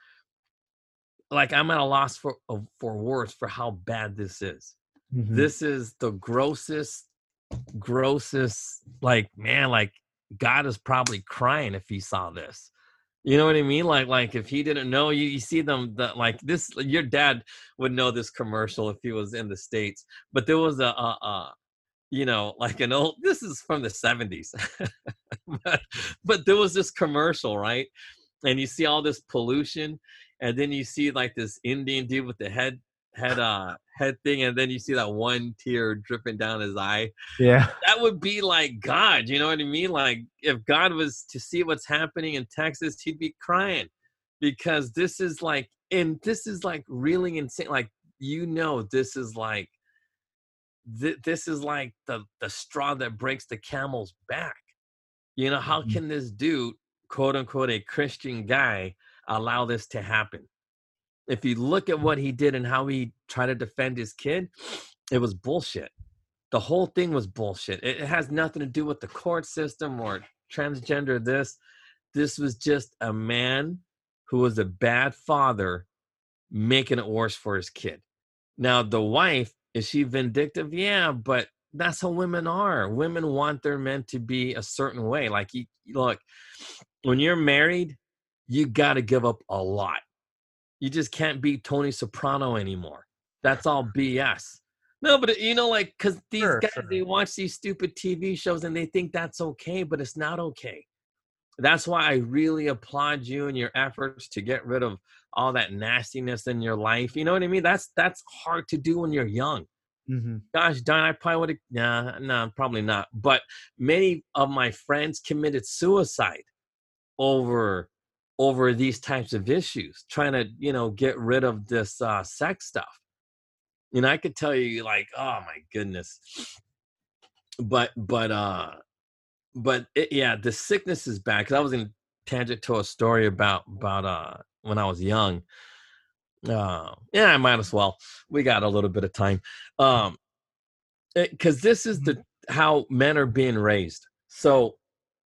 [1.30, 2.36] like I'm at a loss for
[2.78, 4.74] for words for how bad this is.
[5.14, 5.36] Mhm.
[5.36, 7.05] This is the grossest,
[7.78, 8.82] grossest.
[9.00, 9.92] Like man, like
[10.36, 12.70] God is probably crying if he saw this.
[13.24, 13.86] You know what I mean?
[13.86, 16.70] Like like if he didn't know, you, you see them that like this.
[16.76, 17.42] Your dad
[17.78, 20.04] would know this commercial if he was in the states.
[20.32, 21.54] But there was a, a, a
[22.10, 23.16] you know, like an old.
[23.20, 24.54] This is from the seventies,
[25.64, 25.80] but,
[26.24, 27.88] but there was this commercial, right?
[28.44, 29.98] And you see all this pollution,
[30.40, 32.78] and then you see like this Indian dude with the head
[33.14, 37.10] head uh head thing, and then you see that one tear dripping down his eye.
[37.38, 39.90] yeah, That would be like God, you know what I mean?
[39.90, 43.88] Like if God was to see what's happening in Texas, he'd be crying
[44.40, 47.68] because this is like, and this is like really insane.
[47.68, 49.68] Like you know, this is like
[51.00, 54.56] th- this is like the the straw that breaks the camel's back.
[55.36, 55.92] You know, how Mhm.
[55.92, 56.74] can this dude,
[57.08, 58.94] quote unquote, a Christian guy,
[59.28, 60.48] allow this to happen?
[61.28, 64.48] If you look at what he did and how he tried to defend his kid,
[65.10, 65.90] it was bullshit.
[66.52, 67.82] The whole thing was bullshit.
[67.82, 71.58] It has nothing to do with the court system or transgender this.
[72.14, 73.80] This was just a man
[74.28, 75.86] who was a bad father
[76.50, 78.00] making it worse for his kid.
[78.56, 80.72] Now, the wife, is she vindictive?
[80.72, 82.88] Yeah, but that's how women are.
[82.88, 85.28] Women want their men to be a certain way.
[85.28, 86.18] Like, you, look,
[87.02, 87.96] when you're married,
[88.48, 89.98] you got to give up a lot.
[90.80, 93.06] You just can't beat Tony Soprano anymore.
[93.42, 94.60] That's all BS.
[95.02, 96.84] No, but you know, like, because these Sure, guys, sure.
[96.90, 100.84] they watch these stupid TV shows and they think that's okay, but it's not okay.
[101.58, 104.98] That's why I really applaud you and your efforts to get rid of
[105.32, 107.16] all that nastiness in your life.
[107.16, 107.62] You know what I mean?
[107.62, 109.64] That's that's hard to do when you're young.
[110.10, 110.42] Mhm.
[110.54, 111.58] Gosh darn, I probably would have.
[111.70, 113.08] Nah, nah, probably not.
[113.12, 113.42] But
[113.78, 116.44] many of my friends committed suicide
[117.18, 117.88] over
[118.38, 122.66] over these types of issues, trying to you know get rid of this uh, sex
[122.66, 123.00] stuff.
[123.94, 126.20] And I could tell you, like, oh my goodness.
[127.58, 128.72] But but uh,
[129.54, 131.38] but it, yeah, the sickness is bad.
[131.38, 131.92] Because I was in
[132.26, 135.42] tangent to a story about about uh when I was young.
[136.46, 137.96] Uh, yeah, I might as well.
[138.28, 139.40] We got a little bit of time.
[139.78, 140.16] Um,
[141.14, 144.06] because this is the how men are being raised.
[144.28, 144.76] So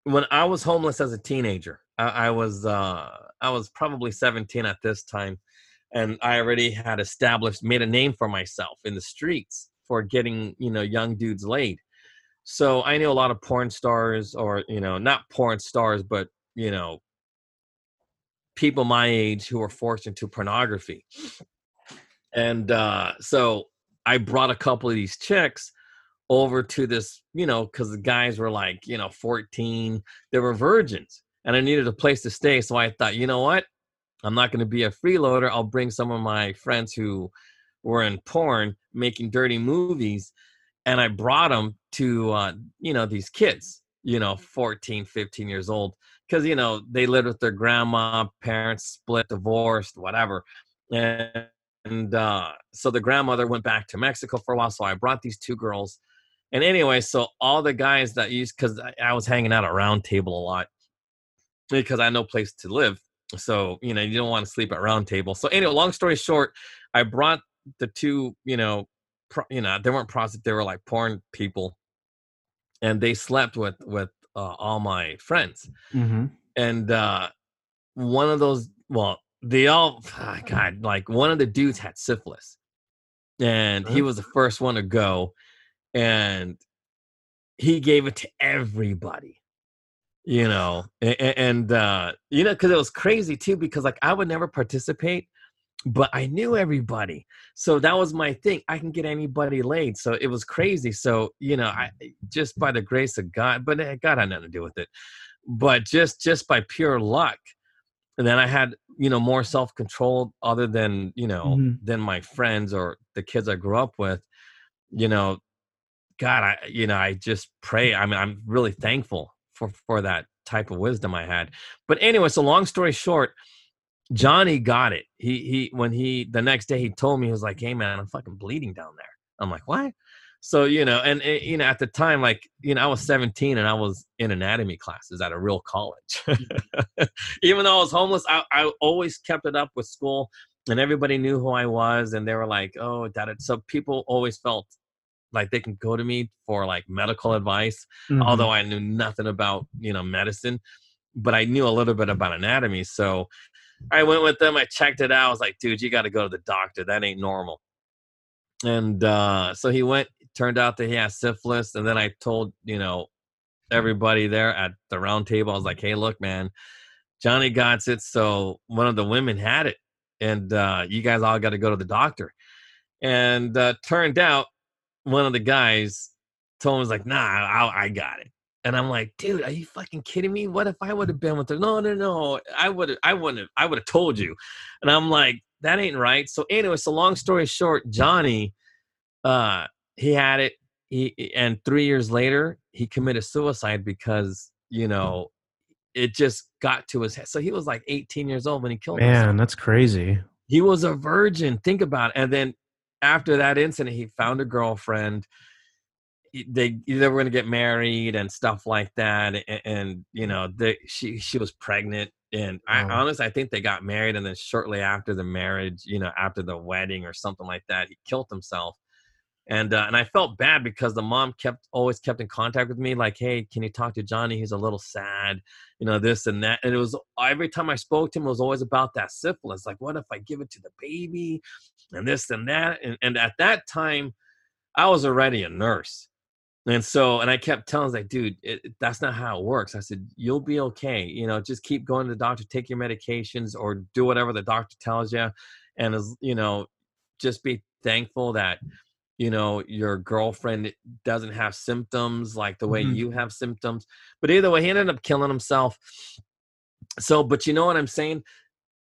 [0.05, 3.09] when I was homeless as a teenager, I, I was uh
[3.41, 5.39] I was probably 17 at this time,
[5.95, 10.55] and I already had established made a name for myself in the streets for getting
[10.59, 11.79] you know young dudes laid.
[12.45, 16.29] So I knew a lot of porn stars, or you know, not porn stars, but
[16.55, 17.01] you know,
[18.57, 21.05] people my age who were forced into pornography.
[22.35, 23.65] And uh, so
[24.07, 25.73] I brought a couple of these chicks
[26.29, 30.55] over to this, you know, because the guys were like, you know, 14, they were
[30.55, 32.61] virgins, and I needed a place to stay.
[32.61, 33.64] So I thought, you know what?
[34.22, 35.50] I'm not going to be a freeloader.
[35.50, 37.31] I'll bring some of my friends who
[37.83, 40.33] were in porn making dirty movies
[40.87, 45.68] and I brought them to uh, you know these kids, you know, 14, 15 years
[45.68, 45.94] old,
[46.29, 50.44] because you know they lived with their grandma, parents split, divorced, whatever,
[50.92, 51.46] and,
[51.85, 54.70] and uh, so the grandmother went back to Mexico for a while.
[54.70, 55.98] So I brought these two girls,
[56.53, 59.72] and anyway, so all the guys that used because I, I was hanging out at
[59.72, 60.68] Round Table a lot
[61.71, 63.01] because I had no place to live.
[63.37, 65.35] So you know you don't want to sleep at Round Table.
[65.35, 66.53] So anyway, long story short,
[66.95, 67.41] I brought
[67.79, 68.89] the two, you know,
[69.29, 71.77] pro, you know, they weren't prostitutes; they were like porn people,
[72.83, 75.71] and they slept with with uh, all my friends.
[75.95, 76.31] Mhm.
[76.57, 77.29] And uh,
[77.95, 82.59] one of those, well, they all, ah, God, like one of the dudes had syphilis,
[83.39, 85.35] and he was the first one to go,
[85.95, 86.59] and
[87.59, 89.39] he gave it to everybody
[90.25, 94.12] you know and, and uh you know because it was crazy too because like i
[94.12, 95.29] would never participate
[95.87, 100.12] but i knew everybody so that was my thing i can get anybody laid so
[100.21, 101.91] it was crazy so you know i
[102.29, 104.89] just by the grace of god but god had nothing to do with it
[105.47, 107.39] but just just by pure luck
[108.21, 111.79] and then I had you know more self control other than you know Mhm.
[111.83, 114.21] than my friends or the kids I grew up with.
[114.91, 115.39] You know,
[116.18, 117.95] God, I you know I just pray.
[117.95, 121.51] I mean, I'm really thankful for for that type of wisdom I had.
[121.87, 123.35] But anyway, so long story short,
[124.13, 125.05] Johnny got it.
[125.19, 128.01] He he when he the next day he told me he was like, "Hey man,
[128.01, 129.07] I'm fucking bleeding down there."
[129.39, 129.93] I'm like, "What?"
[130.41, 133.03] So you know, and, eh, you know, at the time, like you know, I was
[133.03, 136.25] 17 and I was in anatomy classes at a real college.
[137.43, 140.31] Even though I was homeless, I, I always kept it up with school,
[140.71, 144.39] and everybody knew who I was, and they were like, "Oh, that." So people always
[144.39, 144.67] felt
[145.33, 148.22] like they can go to me for like medical advice Mhm.
[148.24, 150.61] although I knew nothing about you know medicine,
[151.14, 152.85] but I knew a little bit about anatomy.
[152.85, 153.28] So
[153.91, 154.57] I went with them.
[154.57, 155.28] I checked it out.
[155.28, 156.85] I was like, dude, you got to go to the doctor.
[156.85, 157.61] That ain't normal.
[158.64, 160.09] And uh, so he went.
[160.37, 161.74] Turned out that he has syphilis.
[161.74, 163.07] And then I told you know
[163.70, 165.53] everybody there at the round table.
[165.53, 166.51] I was like, hey, look, man,
[167.22, 168.01] Johnny got it.
[168.03, 169.76] So one of the women had it,
[170.20, 172.33] and uh, you guys all got to go to the doctor.
[173.03, 174.47] And uh, turned out
[175.05, 176.11] one of the guys
[176.61, 178.28] told him was like, nah, I, I got it.
[178.64, 180.46] And I'm like, dude, are you fucking kidding me?
[180.46, 181.59] What if I would have been with her?
[181.59, 182.40] No, no, no.
[182.57, 184.36] I would have, I wouldn't have, I would have told you.
[184.82, 186.28] And I'm like, that ain't right.
[186.28, 188.53] So anyway, so long story short, Johnny,
[189.24, 190.55] uh, he had it.
[190.90, 195.28] He and three years later, he committed suicide because you know
[195.94, 197.28] it just got to his head.
[197.28, 200.18] So he was like 18 years old when he killed himself Man, that's crazy.
[200.48, 202.55] he was a virgin think about it and then
[203.03, 205.26] after that incident he found a girlfriend.
[206.32, 210.48] They they were going to get married and stuff like that and, and you know
[210.55, 214.36] they, she she was pregnant and I honestly I think they got married and then
[214.36, 218.28] shortly after the marriage you know after the wedding or something like that he killed
[218.30, 218.76] himself
[219.51, 222.78] and uh, and I felt bad because the mom kept always kept in contact with
[222.78, 224.38] me like hey can you talk to Johnny?
[224.38, 225.40] He's a little sad
[225.80, 226.61] you know this and that.
[226.62, 229.66] And it was every time I spoke to him it was always about that syphilis
[229.66, 231.42] like what if I give it to the baby?
[231.92, 234.14] and this and that and, and at that time
[234.76, 236.07] I was already a nurse.
[236.66, 239.74] And so and I kept telling like dude it- that's not how it works.
[239.74, 242.78] I said you'll be okay you know just keep going to the doctor take your
[242.78, 245.30] medications or do whatever the doctor tells you
[245.76, 246.66] and as you know
[247.18, 248.59] just be thankful that
[249.21, 250.73] you know your girlfriend
[251.05, 252.97] doesn't have symptoms like the way Mhm.
[252.97, 253.87] you have symptoms
[254.23, 255.77] but either way he ended up killing himself
[256.99, 258.25] so but you know what i'm saying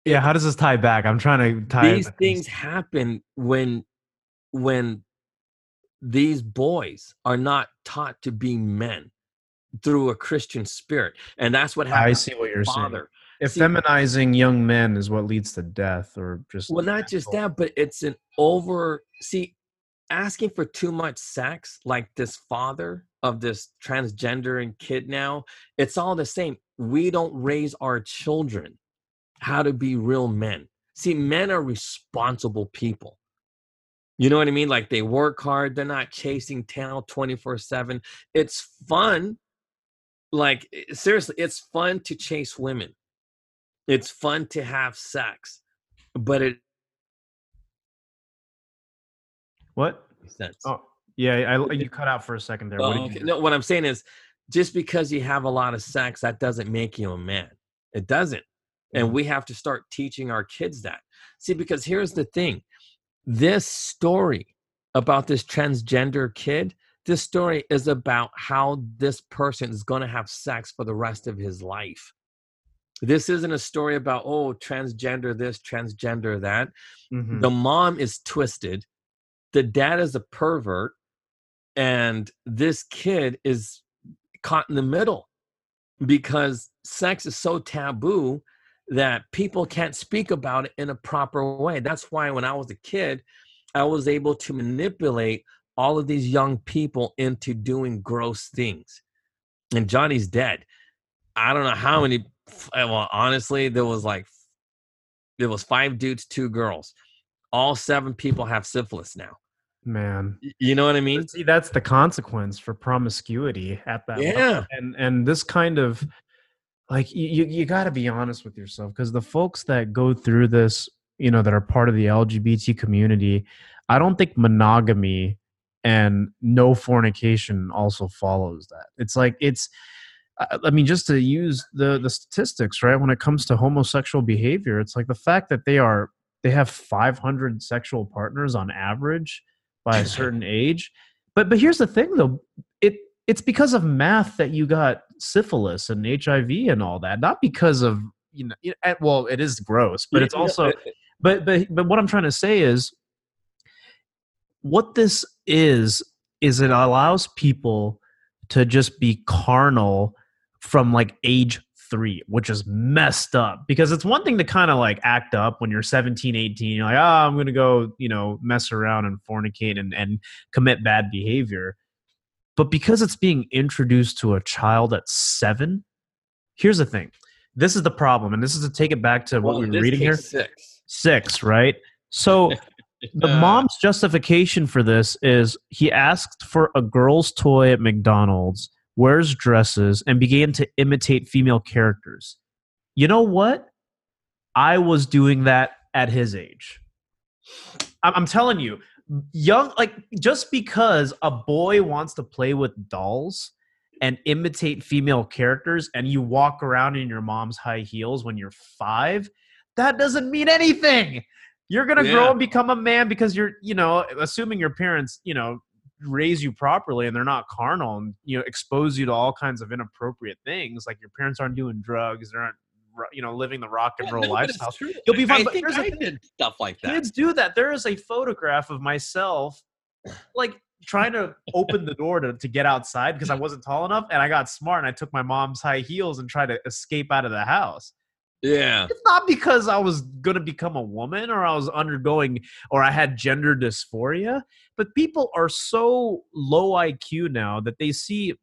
[0.04, 1.04] Yeah, how does this tie back?
[1.04, 3.84] I'm trying to tie these things happen when
[4.52, 5.02] when
[6.00, 9.10] these boys are not taught to be men
[9.82, 12.84] through a christian spirit and that's what happened I see what you're my saying.
[12.90, 13.10] father
[13.46, 17.56] See- Effeminizing young men is what leads to death or just well not just that
[17.56, 19.54] but it's an over see
[20.10, 25.44] asking for too much sex like this father of this transgender and kid now
[25.76, 26.56] it's all the same.
[26.76, 28.78] We don't raise our children
[29.40, 30.68] how to be real men.
[30.94, 33.18] See men are responsible people.
[34.18, 34.68] You know what i mean?
[34.68, 38.02] Like they work hard they're not chasing tail 24 7
[38.34, 39.38] it's fun
[40.32, 42.94] like eh, seriously it's fun to chase women.
[43.86, 45.62] It's fun to have sex
[46.14, 46.56] but it
[49.78, 50.08] What?
[50.26, 50.80] sense Oh,
[51.16, 52.82] yeah, I, you cut out for a second there.
[52.82, 53.20] Oh, what okay.
[53.20, 54.02] No, what I'm saying is,
[54.50, 57.50] just because you have a lot of sex, that doesn't make you a man.
[57.92, 58.42] It doesn't.
[58.92, 59.12] And Mhm.
[59.12, 61.00] we have to start teaching our kids that.
[61.38, 62.62] See, because here's the thing
[63.24, 64.56] this story
[64.94, 66.74] about this transgender kid,
[67.06, 71.28] this story is about how this person is going to have sex for the rest
[71.28, 72.12] of his life.
[73.00, 76.70] This isn't a story about, oh, transgender this, transgender that
[77.12, 77.40] Mhm.
[77.40, 78.84] the mom is twisted
[79.52, 80.92] the dad is a pervert
[81.76, 83.82] and this kid is
[84.42, 85.28] caught in the middle
[86.04, 88.42] because sex is so taboo
[88.88, 91.80] that people can't speak about it in a proper way.
[91.80, 93.22] That's why when i was a kid
[93.74, 95.44] i was able to manipulate
[95.76, 99.02] all of these young people into doing gross things
[99.74, 100.64] and johnny's dead.
[101.36, 102.24] I don't know how many
[102.74, 104.26] well honestly there was like
[105.38, 106.94] there was five dudes two girls
[107.52, 109.36] all seven people have syphilis now
[109.88, 110.38] Man.
[110.58, 111.26] You know what I mean?
[111.26, 114.40] See, that's the consequence for promiscuity at that level.
[114.40, 114.64] Yeah.
[114.70, 116.06] And and this kind of
[116.90, 120.48] like you you, got to be honest with yourself because the folks that go through
[120.48, 123.46] this, you know, that are part of the LGBT community,
[123.88, 125.38] I don't think monogamy
[125.84, 128.86] and no fornication also follows that.
[128.98, 129.70] It's like it's
[130.62, 132.96] I mean, just to use the the statistics, right?
[132.96, 136.10] When it comes to homosexual behavior, it's like the fact that they are
[136.42, 139.42] they have 500 sexual partners on average
[139.84, 140.92] by a certain age.
[141.34, 142.42] But but here's the thing, though
[142.80, 147.40] it it's because of math that you got syphilis and HIV and all that, not
[147.40, 148.00] because of
[148.32, 150.72] you know, eh, well, it is gross, but it's also,
[151.20, 152.92] but but but what I'm trying to say is,
[154.62, 156.02] what this is
[156.40, 158.00] is it allows people
[158.50, 160.14] to just be carnal
[160.60, 161.60] from like age
[161.90, 165.60] three, which is messed up because it's one thing to kind of like act up
[165.60, 166.76] when you're 17, 18.
[166.76, 170.20] You're like, oh, I'm going to go, you know, mess around and fornicate and, and
[170.52, 171.76] commit bad behavior.
[172.56, 175.84] But because it's being introduced to a child at seven,
[176.56, 177.12] here's the thing.
[177.54, 178.34] This is the problem.
[178.34, 180.16] And this is to take it back to what well, we were reading here.
[180.16, 180.82] Six.
[180.86, 181.76] Six, right?
[182.10, 182.52] So
[183.14, 189.34] the mom's justification for this is he asked for a girl's toy at McDonald's, wears
[189.36, 192.36] dresses, and began to imitate female characters.
[192.96, 193.68] You know what?
[194.56, 196.80] I was doing that at his age.
[198.02, 198.78] I'm, telling you,
[199.32, 203.52] young, like, just because a boy wants to play with dolls
[204.02, 208.50] and imitate female characters, and you walk around in your mom's high heels when you're
[208.50, 209.30] five,
[209.76, 211.22] that doesn't mean anything
[211.68, 215.34] you're gonna grow and become a man because you're you know assuming your parents you
[215.34, 215.58] know
[216.02, 219.60] raise you properly and they're not carnal and you know expose you to all kinds
[219.60, 222.54] of inappropriate things like your parents aren't doing drugs they aren't
[223.12, 224.74] you know living the rock and Yeah, roll no, lifestyle.
[225.06, 225.98] You'll be fine, I but think here's the I thing.
[225.98, 226.92] did stuff like that.
[226.92, 229.60] kids do that there is a photograph of myself
[230.34, 234.06] like trying to open the door to, to get outside because i wasn't tall enough
[234.10, 237.10] and i got smart and i took my mom's high heels and tried to escape
[237.12, 237.92] out of the house
[238.42, 238.86] Yeah.
[238.88, 242.82] it's not because I was going to become a woman or I was undergoing or
[242.82, 244.42] I had gender dysphoria,
[244.76, 248.34] but people are so low IQ now that they see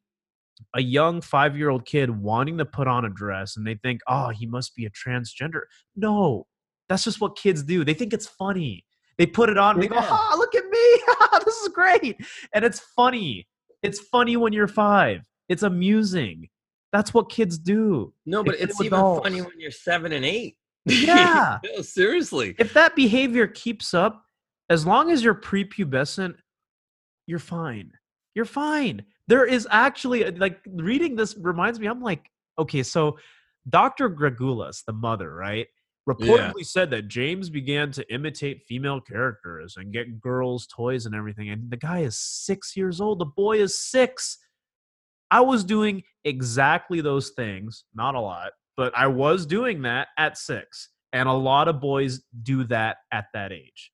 [0.74, 4.00] a young five year old kid wanting to put on a dress and they think,
[4.06, 5.62] oh, he must be a transgender.
[5.94, 6.46] No,
[6.88, 7.84] that's just what kids do.
[7.84, 8.84] They think it's funny.
[9.18, 11.38] They put it on and they go, ah, look at me.
[11.44, 12.16] this is great.
[12.54, 13.46] And it's funny.
[13.82, 16.48] It's funny when you're five, it's amusing.
[16.96, 18.14] That's what kids do.
[18.24, 20.56] No, but it's even funny when you're seven and eight.
[20.86, 21.58] Yeah.
[21.62, 22.54] No, seriously.
[22.58, 24.24] if that behavior keeps up,
[24.70, 26.36] as long as you're prepubescent,
[27.26, 27.90] you're fine.
[28.34, 29.04] You're fine.
[29.28, 31.86] There is actually uh, like reading this reminds me.
[31.86, 33.18] I'm like, okay, so
[33.68, 34.08] Dr.
[34.08, 35.66] Gregulas, the mother, right,
[36.08, 41.50] reportedly said that James began to imitate female characters and get girls' toys and everything.
[41.50, 43.18] And the guy is six years old.
[43.18, 44.38] The boy is six.
[45.30, 50.38] I was doing exactly those things, not a lot, but I was doing that at
[50.38, 50.90] six.
[51.12, 53.92] And a lot of boys do that at that age.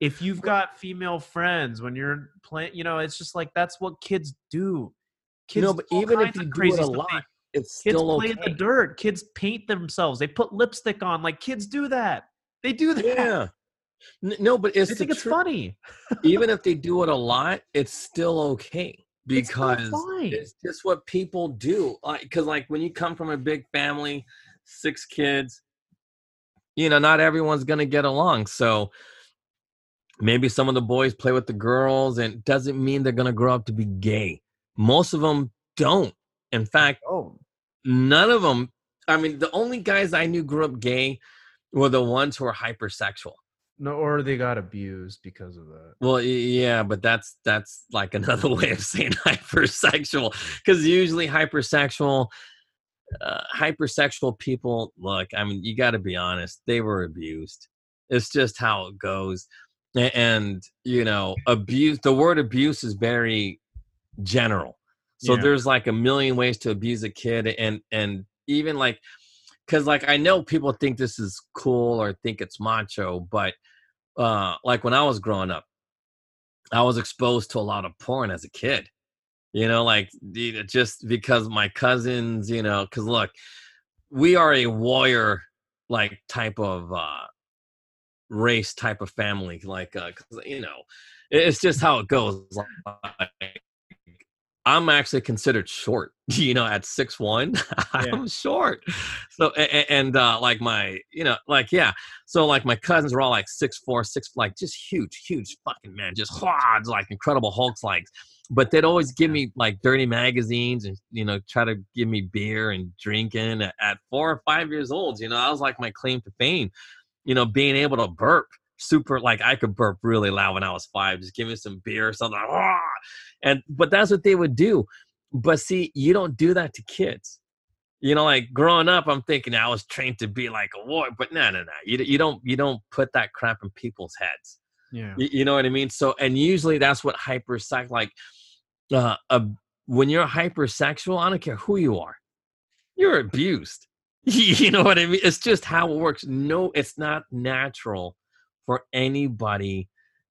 [0.00, 4.00] If you've got female friends when you're playing, you know, it's just like that's what
[4.00, 4.92] kids do.
[5.46, 7.22] Kids no, but even if you do crazy it a lot,
[7.52, 8.40] it's kids still play okay.
[8.44, 8.98] in the dirt.
[8.98, 10.18] Kids paint themselves.
[10.18, 11.22] They put lipstick on.
[11.22, 12.24] Like kids do that.
[12.62, 13.04] They do that.
[13.04, 13.46] Yeah.
[14.40, 15.34] No, but it's I the think it's truth.
[15.34, 15.76] funny.
[16.22, 20.32] even if they do it a lot, it's still okay because fine.
[20.32, 21.96] it's just what people do.
[22.02, 24.24] Like, because like when you come from a big family,
[24.64, 25.62] six kids,
[26.76, 28.46] you know, not everyone's gonna get along.
[28.46, 28.90] So
[30.20, 33.54] maybe some of the boys play with the girls, and doesn't mean they're gonna grow
[33.54, 34.42] up to be gay.
[34.76, 36.14] Most of them don't.
[36.52, 37.38] In fact, Oh,
[37.84, 38.70] none of them.
[39.06, 41.20] I mean, the only guys I knew grew up gay
[41.72, 43.34] were the ones who were hypersexual.
[43.78, 45.94] No, or they got abused because of that.
[46.00, 52.28] Well, yeah, but that's that's like another way of saying hypersexual because usually hypersexual,
[53.20, 54.92] uh, hypersexual people.
[54.98, 57.68] Look, I mean, you got to be honest; they were abused.
[58.10, 59.46] It's just how it goes,
[59.96, 61.98] A- and you know, abuse.
[62.02, 63.60] The word abuse is very
[64.22, 64.78] general,
[65.18, 65.42] so Yeah.
[65.42, 69.00] there's like a million ways to abuse a kid, and and even like
[69.66, 73.54] because like I know people think this is cool or think it's macho, but
[74.16, 75.64] uh like when I was growing up,
[76.72, 78.88] I was exposed to a lot of porn as a kid.
[79.52, 80.10] You know, like
[80.66, 83.30] just because my cousins, you know, because look,
[84.10, 85.42] we are a warrior
[85.88, 87.26] like type of uh
[88.30, 90.10] race type of family like uh
[90.44, 90.82] you know
[91.30, 93.60] it's just how it goes like,
[94.66, 97.54] i'm actually considered short you know at six one
[97.92, 98.82] i'm short.
[99.30, 101.92] So a- a- and uh like my you know like yeah
[102.26, 105.94] so like my cousins were all like six four six like just huge huge fucking
[105.94, 108.04] man just quads like incredible hulks like
[108.50, 112.22] but they'd always give me like dirty magazines and you know try to give me
[112.22, 115.78] beer and drinking at, at four or five years old you know i was like
[115.80, 116.70] my claim to fame
[117.24, 118.46] you know being able to burp
[118.78, 121.80] super like i could burp really loud when i was five just give me some
[121.84, 122.38] beer or something
[123.42, 124.84] and but that's what they would do
[125.32, 127.40] but see you don't do that to kids
[128.00, 131.12] you know like growing up i'm thinking i was trained to be like a warrior
[131.16, 134.58] but no no no you, you don't you don't put that crap in people's heads
[134.92, 135.14] Yeah.
[135.16, 135.90] you, you know what I mean?
[135.90, 138.10] So, and usually that's what hypersex like.
[138.92, 139.42] Uh, a,
[139.86, 142.16] when you're hypersexual, I don't care who you are,
[142.96, 143.86] you're abused.
[144.24, 145.20] you know what I mean?
[145.24, 146.24] It's just how it works.
[146.26, 148.14] No, it's not natural
[148.66, 149.88] for anybody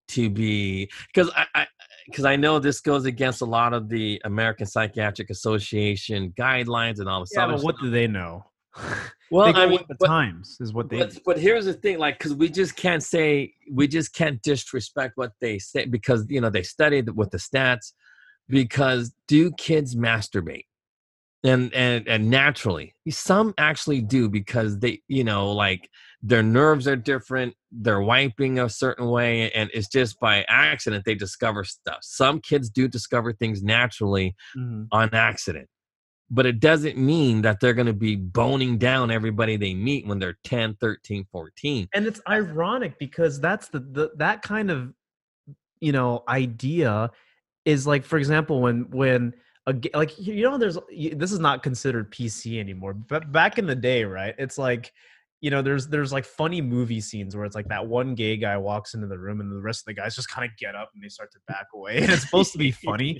[0.09, 1.65] to be because I
[2.07, 6.99] because I, I, know this goes against a lot of the American Psychiatric Association guidelines
[6.99, 7.31] and all this.
[7.33, 8.45] Yeah, but what do they know?
[9.31, 10.99] Well, I mean, the but, times is what they.
[10.99, 15.13] But, but here's the thing, like, because we just can't say we just can't disrespect
[15.15, 17.93] what they say because you know they studied with the stats.
[18.47, 20.65] Because do kids masturbate?
[21.43, 25.89] And and and naturally some actually do because they you know like
[26.21, 31.15] their nerves are different they're wiping a certain way and it's just by accident they
[31.15, 34.83] discover stuff some kids do discover things naturally mm-hmm.
[34.91, 35.67] on accident
[36.29, 40.19] but it doesn't mean that they're going to be boning down everybody they meet when
[40.19, 44.93] they're 10 13 14 and it's ironic because that's the, the that kind of
[45.81, 47.11] you know idea
[47.65, 49.33] is like for example when when
[49.93, 50.77] like you know there's
[51.13, 54.91] this is not considered pc anymore but back in the day right it's like
[55.43, 58.57] you know there's there's like funny movie scenes where it's like that one gay guy
[58.57, 60.89] walks into the room and the rest of the guys just kind of get up
[60.95, 63.19] and they start to back away and it's supposed to be funny.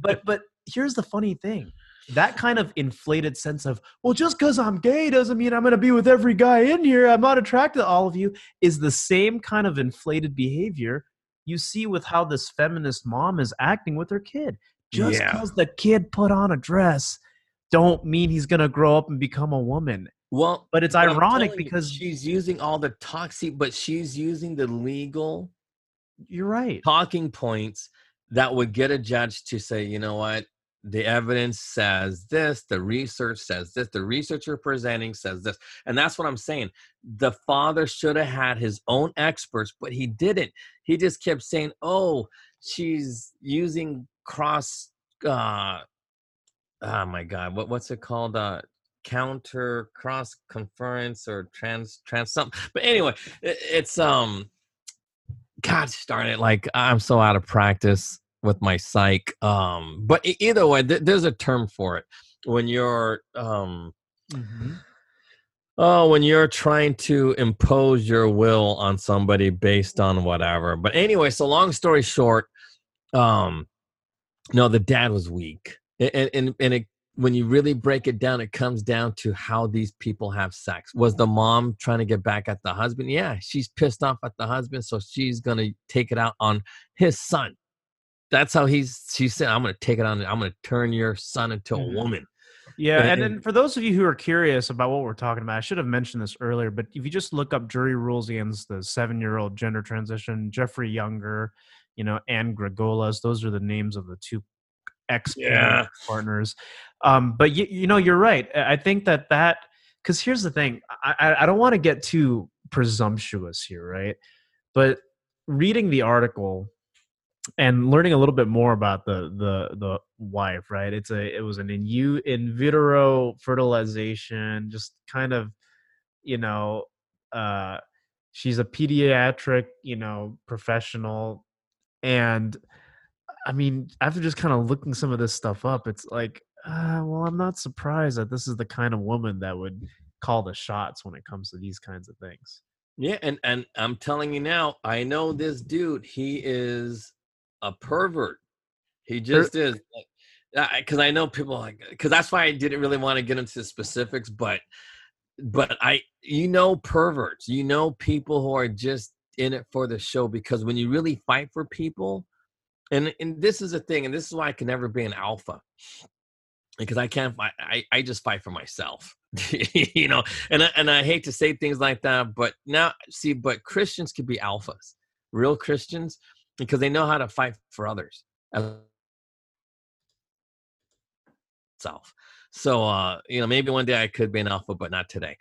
[0.00, 1.72] But but here's the funny thing
[2.10, 5.70] that kind of inflated sense of well just because i'm gay doesn't mean i'm going
[5.70, 8.78] to be with every guy in here i'm not attracted to all of you is
[8.78, 11.04] the same kind of inflated behavior
[11.46, 14.58] you see with how this feminist mom is acting with her kid
[14.92, 15.64] just because yeah.
[15.64, 17.18] the kid put on a dress
[17.70, 20.08] don't mean he's gonna grow up and become a woman.
[20.30, 24.66] Well, but it's ironic because you, she's using all the toxic, but she's using the
[24.66, 25.50] legal.
[26.28, 26.80] You're right.
[26.84, 27.90] Talking points
[28.30, 30.46] that would get a judge to say, you know what,
[30.84, 35.58] the evidence says this, the research says this, the researcher presenting says this.
[35.86, 36.70] And that's what I'm saying.
[37.16, 40.52] The father should have had his own experts, but he didn't.
[40.84, 42.28] He just kept saying, oh,
[42.60, 44.90] she's using cross
[45.26, 45.80] uh
[46.82, 48.62] oh my god what what's it called uh
[49.02, 52.58] counter cross conference or trans trans something?
[52.72, 54.48] But anyway it, it's um
[55.62, 60.64] god darn it like i'm so out of practice with my psych um but either
[60.64, 62.04] way th- there's a term for it.
[62.46, 63.92] When you're um
[64.32, 64.74] mm-hmm.
[65.76, 70.76] oh when you're trying to impose your will on somebody based on whatever.
[70.76, 72.46] But anyway so long story short
[73.12, 73.66] um
[74.52, 78.40] no, the dad was weak, and and and it, when you really break it down,
[78.40, 80.94] it comes down to how these people have sex.
[80.94, 83.10] Was the mom trying to get back at the husband?
[83.10, 86.62] Yeah, she's pissed off at the husband, so she's gonna take it out on
[86.96, 87.56] his son.
[88.30, 89.04] That's how he's.
[89.12, 90.24] She said, "I'm gonna take it on.
[90.24, 91.96] I'm gonna turn your son into a mm-hmm.
[91.96, 92.26] woman."
[92.78, 95.42] Yeah, and, and then for those of you who are curious about what we're talking
[95.42, 98.30] about, I should have mentioned this earlier, but if you just look up jury rules
[98.30, 101.52] against the seven-year-old gender transition, Jeffrey Younger,
[102.00, 103.20] you know, and Gregolas.
[103.20, 104.42] Those are the names of the two
[105.10, 105.86] ex yeah.
[106.08, 106.54] partners.
[107.04, 108.48] Um, but you, you know, you're right.
[108.56, 109.58] I think that that
[110.02, 110.80] because here's the thing.
[111.04, 114.16] I, I don't want to get too presumptuous here, right?
[114.72, 115.00] But
[115.46, 116.70] reading the article
[117.58, 120.94] and learning a little bit more about the the the wife, right?
[120.94, 125.50] It's a it was an in you in vitro fertilization, just kind of,
[126.22, 126.84] you know,
[127.30, 127.76] uh,
[128.32, 131.44] she's a pediatric, you know, professional
[132.02, 132.56] and
[133.46, 137.02] I mean, after just kind of looking some of this stuff up, it's like, uh,
[137.04, 139.86] well, I'm not surprised that this is the kind of woman that would
[140.20, 142.62] call the shots when it comes to these kinds of things.
[142.98, 146.04] Yeah, and and I'm telling you now, I know this dude.
[146.04, 147.12] He is
[147.62, 148.38] a pervert.
[149.04, 149.80] He just is.
[150.52, 153.64] Because I know people like, because that's why I didn't really want to get into
[153.64, 154.60] specifics, but
[155.38, 157.48] but I, you know, perverts.
[157.48, 161.22] You know, people who are just in it for the show because when you really
[161.26, 162.24] fight for people,
[162.92, 165.14] and and this is a thing, and this is why I can never be an
[165.14, 165.60] alpha
[166.78, 167.52] because I can't fight.
[167.58, 169.16] I, I just fight for myself,
[169.50, 170.22] you know.
[170.50, 174.12] And I, and I hate to say things like that, but now see, but Christians
[174.12, 174.94] can be alphas,
[175.32, 176.18] real Christians,
[176.58, 178.24] because they know how to fight for others.
[181.78, 182.12] Self.
[182.50, 185.36] So uh, you know, maybe one day I could be an alpha, but not today.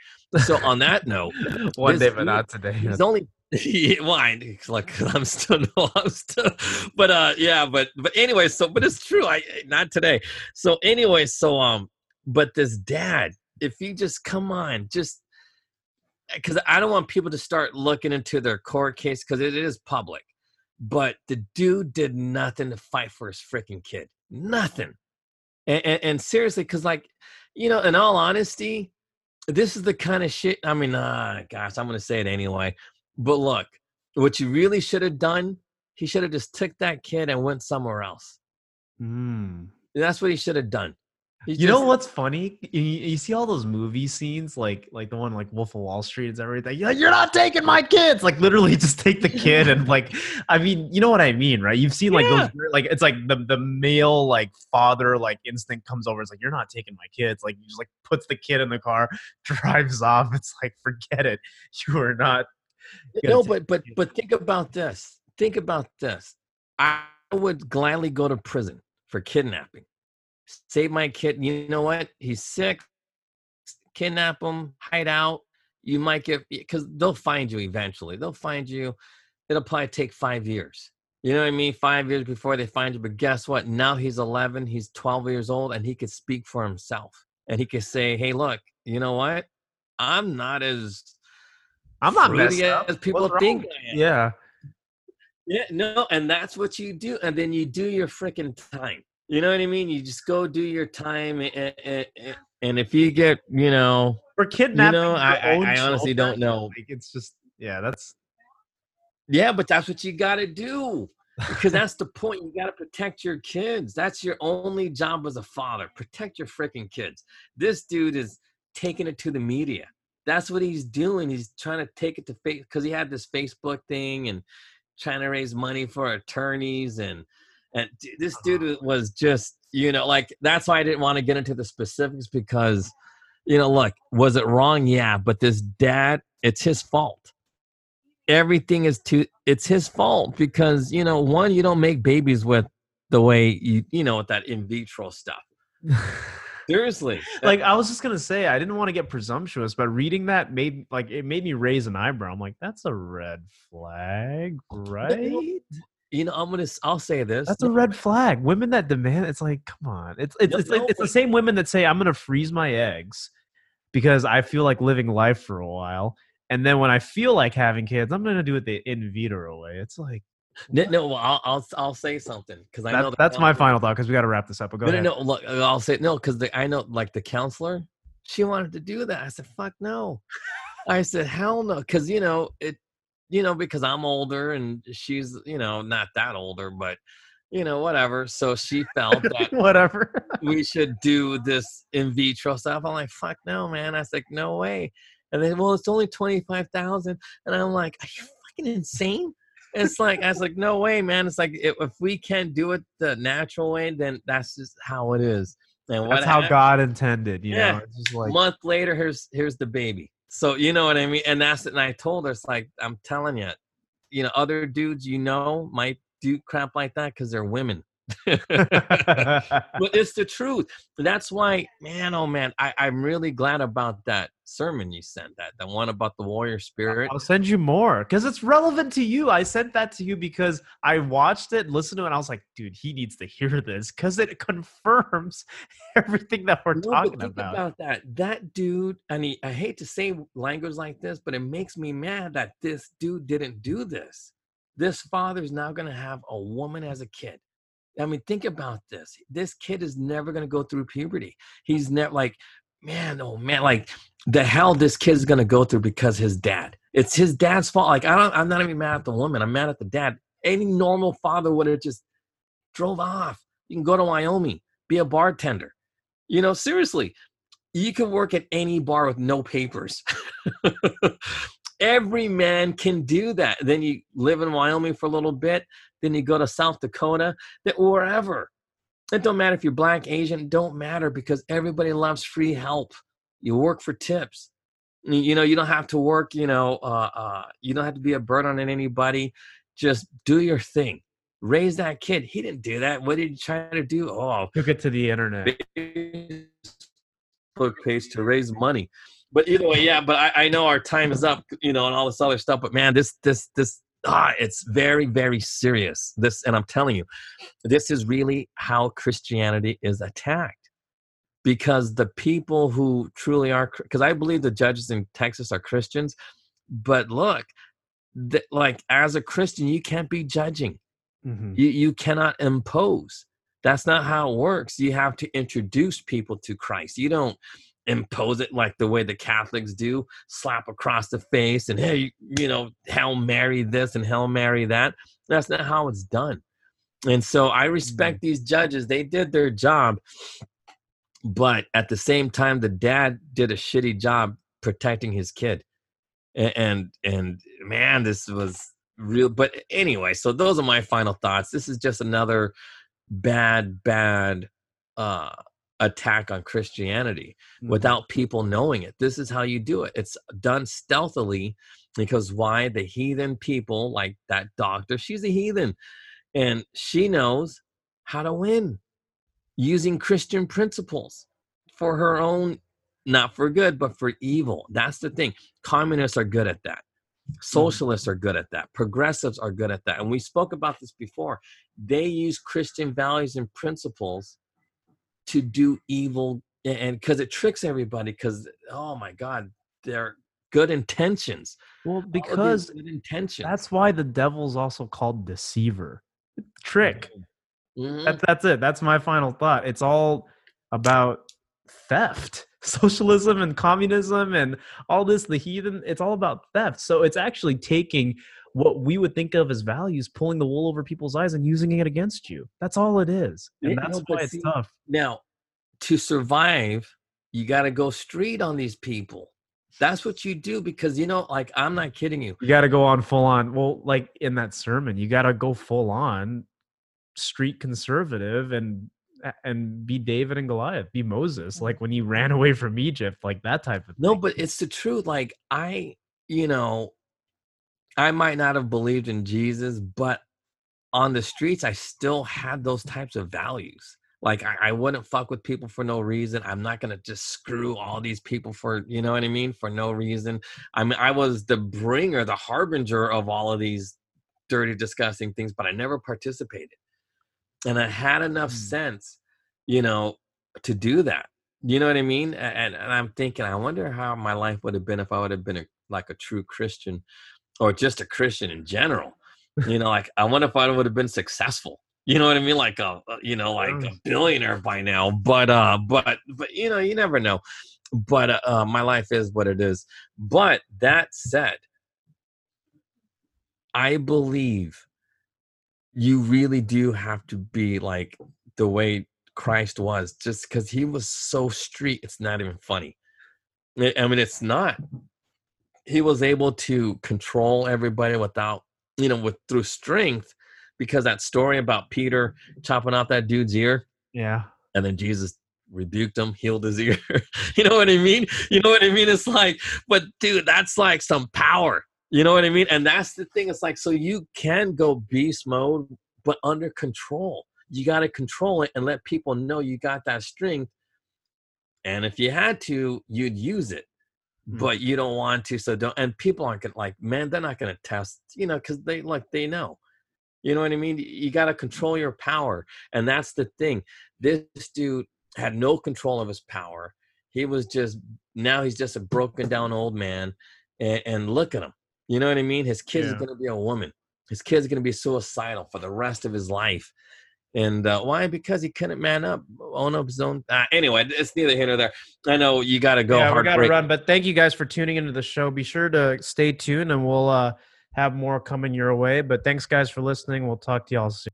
[0.46, 1.34] So on that note,
[1.76, 2.74] one day, but not today.
[2.74, 4.58] He's only yeah, why?
[4.68, 6.52] Like I'm still no, I'm still,
[6.96, 9.26] but uh, yeah, but but anyway, so but it's true.
[9.26, 10.22] I not today.
[10.54, 11.90] So anyway, so um,
[12.28, 15.22] but this dad, if he just come on, just
[16.34, 19.80] because I don't want people to start looking into their court case because it is
[19.80, 20.24] public.
[20.80, 24.08] But the dude did nothing to fight for his freaking kid.
[24.30, 24.94] Nothing.
[25.68, 27.06] And, and, and seriously, because like,
[27.56, 28.92] you know, in all honesty,
[29.48, 30.60] this is the kind of shit.
[30.64, 32.76] I mean, uh, gosh, I'm gonna say it anyway
[33.20, 33.68] but look,
[34.14, 35.58] what you really should have done,
[35.94, 38.40] he should have just took that kid and went somewhere else.
[39.02, 39.68] Mm.
[39.94, 40.96] That's what he should have done.
[41.46, 42.58] you know what's funny?
[42.62, 46.02] You, you, see all those movie scenes, like like the one like Wolf of Wall
[46.02, 46.78] Street and everything.
[46.78, 48.24] You're, like, You're not taking my kids.
[48.24, 50.14] Like literally, just take the kid and like,
[50.48, 51.78] I mean, you know what I mean, right?
[51.78, 52.50] You've seen like yeah.
[52.54, 56.22] those, like it's like the the male like father like instinct comes over.
[56.22, 57.44] It's like you're not taking my kids.
[57.44, 59.10] Like he just like puts the kid in the car,
[59.44, 60.30] drives off.
[60.34, 61.40] It's like forget it.
[61.88, 62.46] You are not.
[63.24, 65.20] No, but but but think about this.
[65.38, 66.36] Think about this.
[66.78, 69.86] I would gladly go to prison for kidnapping
[70.68, 71.44] save my kid.
[71.44, 72.10] You know what?
[72.20, 72.82] He's sick.
[73.94, 75.42] Kidnap him, hide out.
[75.84, 78.18] You might get because they'll find you eventually.
[78.18, 78.96] They'll find you.
[79.48, 80.92] It'll probably take five years.
[81.24, 81.74] You know what I mean?
[81.74, 83.00] Five years before they find you.
[83.00, 83.68] But guess what?
[83.68, 84.68] Now he's 11.
[84.68, 87.14] He's 12 years old, and he could speak for himself.
[87.48, 89.46] And he could say, "Hey, look, you know what?
[89.98, 91.04] I'm not as
[92.02, 94.32] I'm not messed as people What's think Yeah.
[95.48, 99.04] Yeah, no, and that's what you do, and then you do your freaking time.
[99.28, 99.90] You know what I mean?
[99.90, 102.06] You just go do your time, and, and,
[102.62, 106.38] and if you get, you know, for kidnapping, you know, I, I, I honestly don't
[106.38, 106.66] know.
[106.66, 108.14] Like it's just, yeah, that's,
[109.28, 111.10] yeah, but that's what you got to do
[111.48, 112.44] because that's the point.
[112.44, 113.96] You got to protect your kids.
[113.96, 115.90] That's your only job as a father.
[115.96, 117.24] Protect your freaking kids.
[117.58, 118.38] This dude is
[118.76, 119.88] taking it to the media.
[120.26, 121.30] That's what he's doing.
[121.30, 124.44] He's trying to take it to face because he had this Facebook thing and
[125.00, 127.26] trying to raise money for attorneys and
[127.74, 128.78] and this dude uh-huh.
[128.82, 132.28] was just, you know, like that's why I didn't want to get into the specifics
[132.28, 132.92] because,
[133.46, 134.88] you know, look, was it wrong?
[134.88, 137.32] Yeah, but this dad, it's his fault.
[138.28, 142.66] Everything is to it's his fault because, you know, one, you don't make babies with
[143.10, 145.44] the way you, you know, with that in vitro stuff.
[146.70, 147.22] Seriously.
[147.44, 150.54] like I was just gonna say, I didn't want to get presumptuous, but reading that
[150.54, 152.32] made like it made me raise an eyebrow.
[152.32, 155.62] I'm like, that's a red flag, right?
[156.12, 156.66] you know, I'm gonna.
[156.84, 157.48] I'll say this.
[157.48, 158.42] That's a red flag.
[158.42, 159.26] Women that demand.
[159.26, 160.16] It's like, come on.
[160.18, 162.74] It's it's no, it's, no, it's the same women that say I'm gonna freeze my
[162.74, 163.32] eggs
[163.92, 166.16] because I feel like living life for a while,
[166.50, 169.62] and then when I feel like having kids, I'm gonna do it the in vitro
[169.62, 169.78] way.
[169.78, 170.24] It's like.
[170.70, 173.80] No, no well, I'll, I'll I'll say something because I that, know that's my final
[173.80, 174.72] thought because we got to wrap this up.
[174.72, 175.04] But go no, ahead.
[175.04, 177.84] No, no, look, uh, I'll say no because I know like the counselor,
[178.24, 179.24] she wanted to do that.
[179.24, 180.22] I said, "Fuck no."
[180.88, 182.76] I said, "Hell no," because you know it
[183.30, 186.98] you know, because I'm older and she's, you know, not that older, but
[187.52, 188.28] you know, whatever.
[188.28, 192.84] So she felt that whatever we should do this in vitro stuff.
[192.86, 193.96] I'm like, fuck no, man.
[193.96, 194.92] I like, no way.
[195.32, 198.28] And then, well, it's only twenty five thousand, and I'm like, are you
[198.58, 199.34] fucking insane?
[199.74, 201.28] It's like I was like, no way, man.
[201.28, 205.14] It's like if, if we can't do it the natural way, then that's just how
[205.14, 205.56] it is.
[205.90, 207.44] And that's how happened, God intended.
[207.44, 207.72] You yeah.
[207.72, 210.12] know, it's just like month later, here's here's the baby.
[210.30, 211.24] So you know what I mean?
[211.26, 211.74] And that's it.
[211.74, 213.50] And I told her, it's like, I'm telling you,
[214.12, 217.84] you know, other dudes you know might do crap like that because they're women.
[218.26, 218.40] but
[219.94, 220.68] it's the truth.
[220.98, 225.36] That's why, man, oh man, I, I'm really glad about that sermon you sent.
[225.38, 227.10] That the one about the warrior spirit.
[227.12, 229.30] I'll send you more because it's relevant to you.
[229.30, 232.30] I sent that to you because I watched it, listened to it, and I was
[232.30, 235.46] like, dude, he needs to hear this because it confirms
[235.96, 237.54] everything that we're no, talking about.
[237.54, 237.78] about.
[237.78, 238.02] that.
[238.16, 241.94] That dude, and he, I hate to say language like this, but it makes me
[241.94, 244.34] mad that this dude didn't do this.
[244.78, 247.40] This father's now going to have a woman as a kid
[248.00, 249.18] I mean, think about this.
[249.30, 251.36] This kid is never going to go through puberty.
[251.64, 252.36] He's never like,
[252.82, 253.90] man, oh man, like
[254.26, 256.78] the hell this kid's going to go through because his dad.
[256.94, 257.88] It's his dad's fault.
[257.88, 259.42] Like I don't, I'm not even mad at the woman.
[259.42, 260.18] I'm mad at the dad.
[260.44, 262.04] Any normal father would have just
[262.74, 263.44] drove off.
[263.68, 265.76] You can go to Wyoming, be a bartender.
[266.28, 267.16] You know, seriously,
[267.74, 270.04] you can work at any bar with no papers.
[271.80, 273.58] Every man can do that.
[273.62, 275.66] Then you live in Wyoming for a little bit,
[276.02, 277.36] then you go to South Dakota,
[277.66, 278.50] that wherever.
[279.12, 282.94] It don't matter if you're black, Asian, don't matter because everybody loves free help.
[283.42, 284.52] You work for tips.
[285.04, 288.02] You know, you don't have to work, you know, uh, uh, you don't have to
[288.02, 289.34] be a burden on anybody.
[289.76, 291.02] Just do your thing.
[291.42, 292.24] Raise that kid.
[292.24, 293.02] He didn't do that.
[293.02, 294.10] What did he try to do?
[294.10, 295.58] Oh, took it to the internet.
[295.78, 298.90] Facebook page to raise money.
[299.32, 300.02] But either way, yeah.
[300.02, 302.60] But I, I know our time is up, you know, and all this other stuff.
[302.62, 306.14] But man, this this this ah, it's very, very serious.
[306.18, 307.06] This, and I'm telling you,
[307.64, 310.56] this is really how Christianity is attacked.
[311.46, 316.14] Because the people who truly are, because I believe the judges in Texas are Christians,
[316.70, 317.46] but look,
[318.14, 320.80] that like as a Christian, you can't be judging.
[321.26, 321.54] Mm-hmm.
[321.56, 323.26] You you cannot impose.
[323.64, 324.80] That's not how it works.
[324.80, 326.98] You have to introduce people to Christ.
[326.98, 327.38] You don't
[327.90, 332.48] impose it like the way the Catholics do, slap across the face and hey, you
[332.48, 334.96] know, Hail Mary this and Hail Mary that.
[335.28, 336.42] That's not how it's done.
[337.08, 338.28] And so I respect mm-hmm.
[338.28, 338.88] these judges.
[338.88, 340.00] They did their job.
[341.24, 345.64] but at the same time the dad did a shitty job protecting his kid
[346.36, 351.50] and and, and man this was real but anyway so those are my final thoughts
[351.52, 352.54] this is just another
[353.10, 354.48] bad bad
[354.98, 355.32] uh
[355.80, 357.70] attack on christianity Mhm.
[357.70, 358.96] without people knowing it.
[359.00, 359.94] This is how you do it.
[359.96, 361.56] It's done stealthily
[361.96, 362.70] because why?
[362.70, 365.76] The heathen people like that doctor she's a heathen
[366.36, 367.62] and she knows
[368.04, 368.80] how to win
[369.56, 371.28] using christian principles
[371.76, 372.60] for her own
[373.06, 374.68] not for good but for evil.
[374.70, 375.34] That's the thing.
[375.64, 376.84] Communists are good at that.
[377.42, 378.72] Socialists are good at that.
[378.74, 380.00] Progressives are good at that.
[380.00, 381.40] And we spoke about this before.
[381.78, 384.38] They use christian values and principles
[385.30, 389.50] to do evil and because it tricks everybody because oh my god
[389.84, 390.16] they're
[390.52, 395.26] good intentions Well, All of these because good intentions that's why the devil's also called
[395.26, 396.04] deceiver,
[396.64, 397.10] trick.
[397.78, 398.04] Mhm.
[398.06, 398.60] That, that's it.
[398.60, 399.66] That's my final thought.
[399.68, 400.28] It's all
[400.72, 401.32] about
[401.88, 402.46] theft.
[402.62, 404.58] Socialism and communism and
[404.90, 406.82] all this, the heathen, it's all about theft.
[406.82, 408.16] So it's actually taking
[408.54, 411.72] what we would think of as values, pulling the wool over people's eyes and using
[411.72, 412.48] it against you.
[412.62, 413.50] That's all it is.
[413.62, 414.72] And that's no, why it's see- tough.
[414.88, 415.20] Now,
[415.82, 416.94] to survive,
[417.32, 419.32] you got to go street on these people.
[419.80, 422.36] That's what you do because you know, like I'm not kidding you.
[422.42, 423.54] You got to go on full on.
[423.54, 426.46] Well, like in that sermon, you got to go full on
[427.16, 428.90] street conservative and
[429.44, 431.66] and be David and Goliath, be Moses, mm-hmm.
[431.66, 434.68] like when he ran away from Egypt, like that type of No, but it's the
[434.68, 435.06] truth.
[435.06, 435.96] Like I,
[436.28, 436.94] you know,
[438.00, 440.22] I might not have believed in Jesus, but
[440.94, 443.98] on the streets, I still had those types of values.
[444.22, 446.42] Like I, I wouldn't fuck with people for no reason.
[446.46, 449.70] I'm not gonna just screw all these people for you know what I mean for
[449.70, 450.42] no reason.
[450.74, 453.98] I mean, I was the bringer, the harbinger of all of these
[454.50, 456.78] dirty, disgusting things, but I never participated.
[457.66, 458.56] And I had enough Mm.
[458.56, 459.20] sense,
[459.68, 460.16] you know,
[460.64, 461.28] to do that.
[461.62, 462.34] You know what I mean?
[462.34, 465.32] And, and I'm thinking, I wonder how my life would have been if I would
[465.32, 467.04] have been a, like a true Christian
[467.60, 469.18] or just a Christian in general.
[469.68, 471.80] You know, like I wonder if I would have been successful.
[472.06, 472.58] You know what I mean?
[472.58, 475.12] Like a, you know, like a billionaire by now.
[475.12, 477.40] But, uh, but, but, you know, you never know.
[477.94, 479.86] But uh, uh, my life is what it is.
[480.18, 481.58] But that said,
[483.76, 484.88] I believe
[485.94, 488.18] you really do have to be like
[488.58, 492.00] the way Christ was, just because he was so street.
[492.02, 492.98] It's not even funny.
[493.78, 494.78] I mean, it's not.
[495.90, 498.64] He was able to control everybody without,
[498.98, 500.34] you know, with through strength,
[500.78, 504.44] because that story about Peter chopping off that dude's ear, yeah.
[504.76, 505.38] and then Jesus
[505.72, 506.98] rebuked him, healed his ear.
[507.56, 508.26] you know what I mean?
[508.50, 509.10] You know what I mean?
[509.10, 511.84] It's like, but dude, that's like some power.
[512.12, 512.68] You know what I mean?
[512.70, 513.50] And that's the thing.
[513.50, 515.88] It's like, so you can go beast mode,
[516.24, 517.46] but under control.
[517.70, 520.72] You got to control it and let people know you got that strength.
[521.86, 523.86] And if you had to, you'd use it.
[524.50, 524.60] Mm.
[524.60, 525.58] but you don't want to.
[525.58, 525.94] So don't.
[525.98, 529.24] And people aren't gonna like, man, they're not gonna test, you know, because they like
[529.32, 529.78] they know.
[530.42, 530.98] You know what I mean?
[530.98, 533.84] You got to control your power, and that's the thing.
[534.22, 536.94] This dude had no control of his power.
[537.32, 537.98] He was just
[538.36, 540.34] now he's just a broken down old man,
[540.80, 541.74] and, and look at him.
[542.08, 542.66] You know what I mean?
[542.66, 543.92] His kid is going to be a woman.
[544.30, 546.92] His kid's going to be suicidal for the rest of his life.
[547.56, 548.28] And uh, why?
[548.28, 550.44] Because he couldn't man up, own up his own.
[550.50, 551.92] Uh, anyway, it's neither here nor there.
[552.28, 553.18] I know you got to go.
[553.18, 553.88] yeah, we got to run.
[553.88, 555.50] But thank you guys for tuning into the show.
[555.50, 557.54] Be sure to stay tuned, and we'll uh,
[557.94, 559.22] have more coming your way.
[559.22, 560.48] But thanks, guys, for listening.
[560.48, 561.34] We'll talk to y'all soon.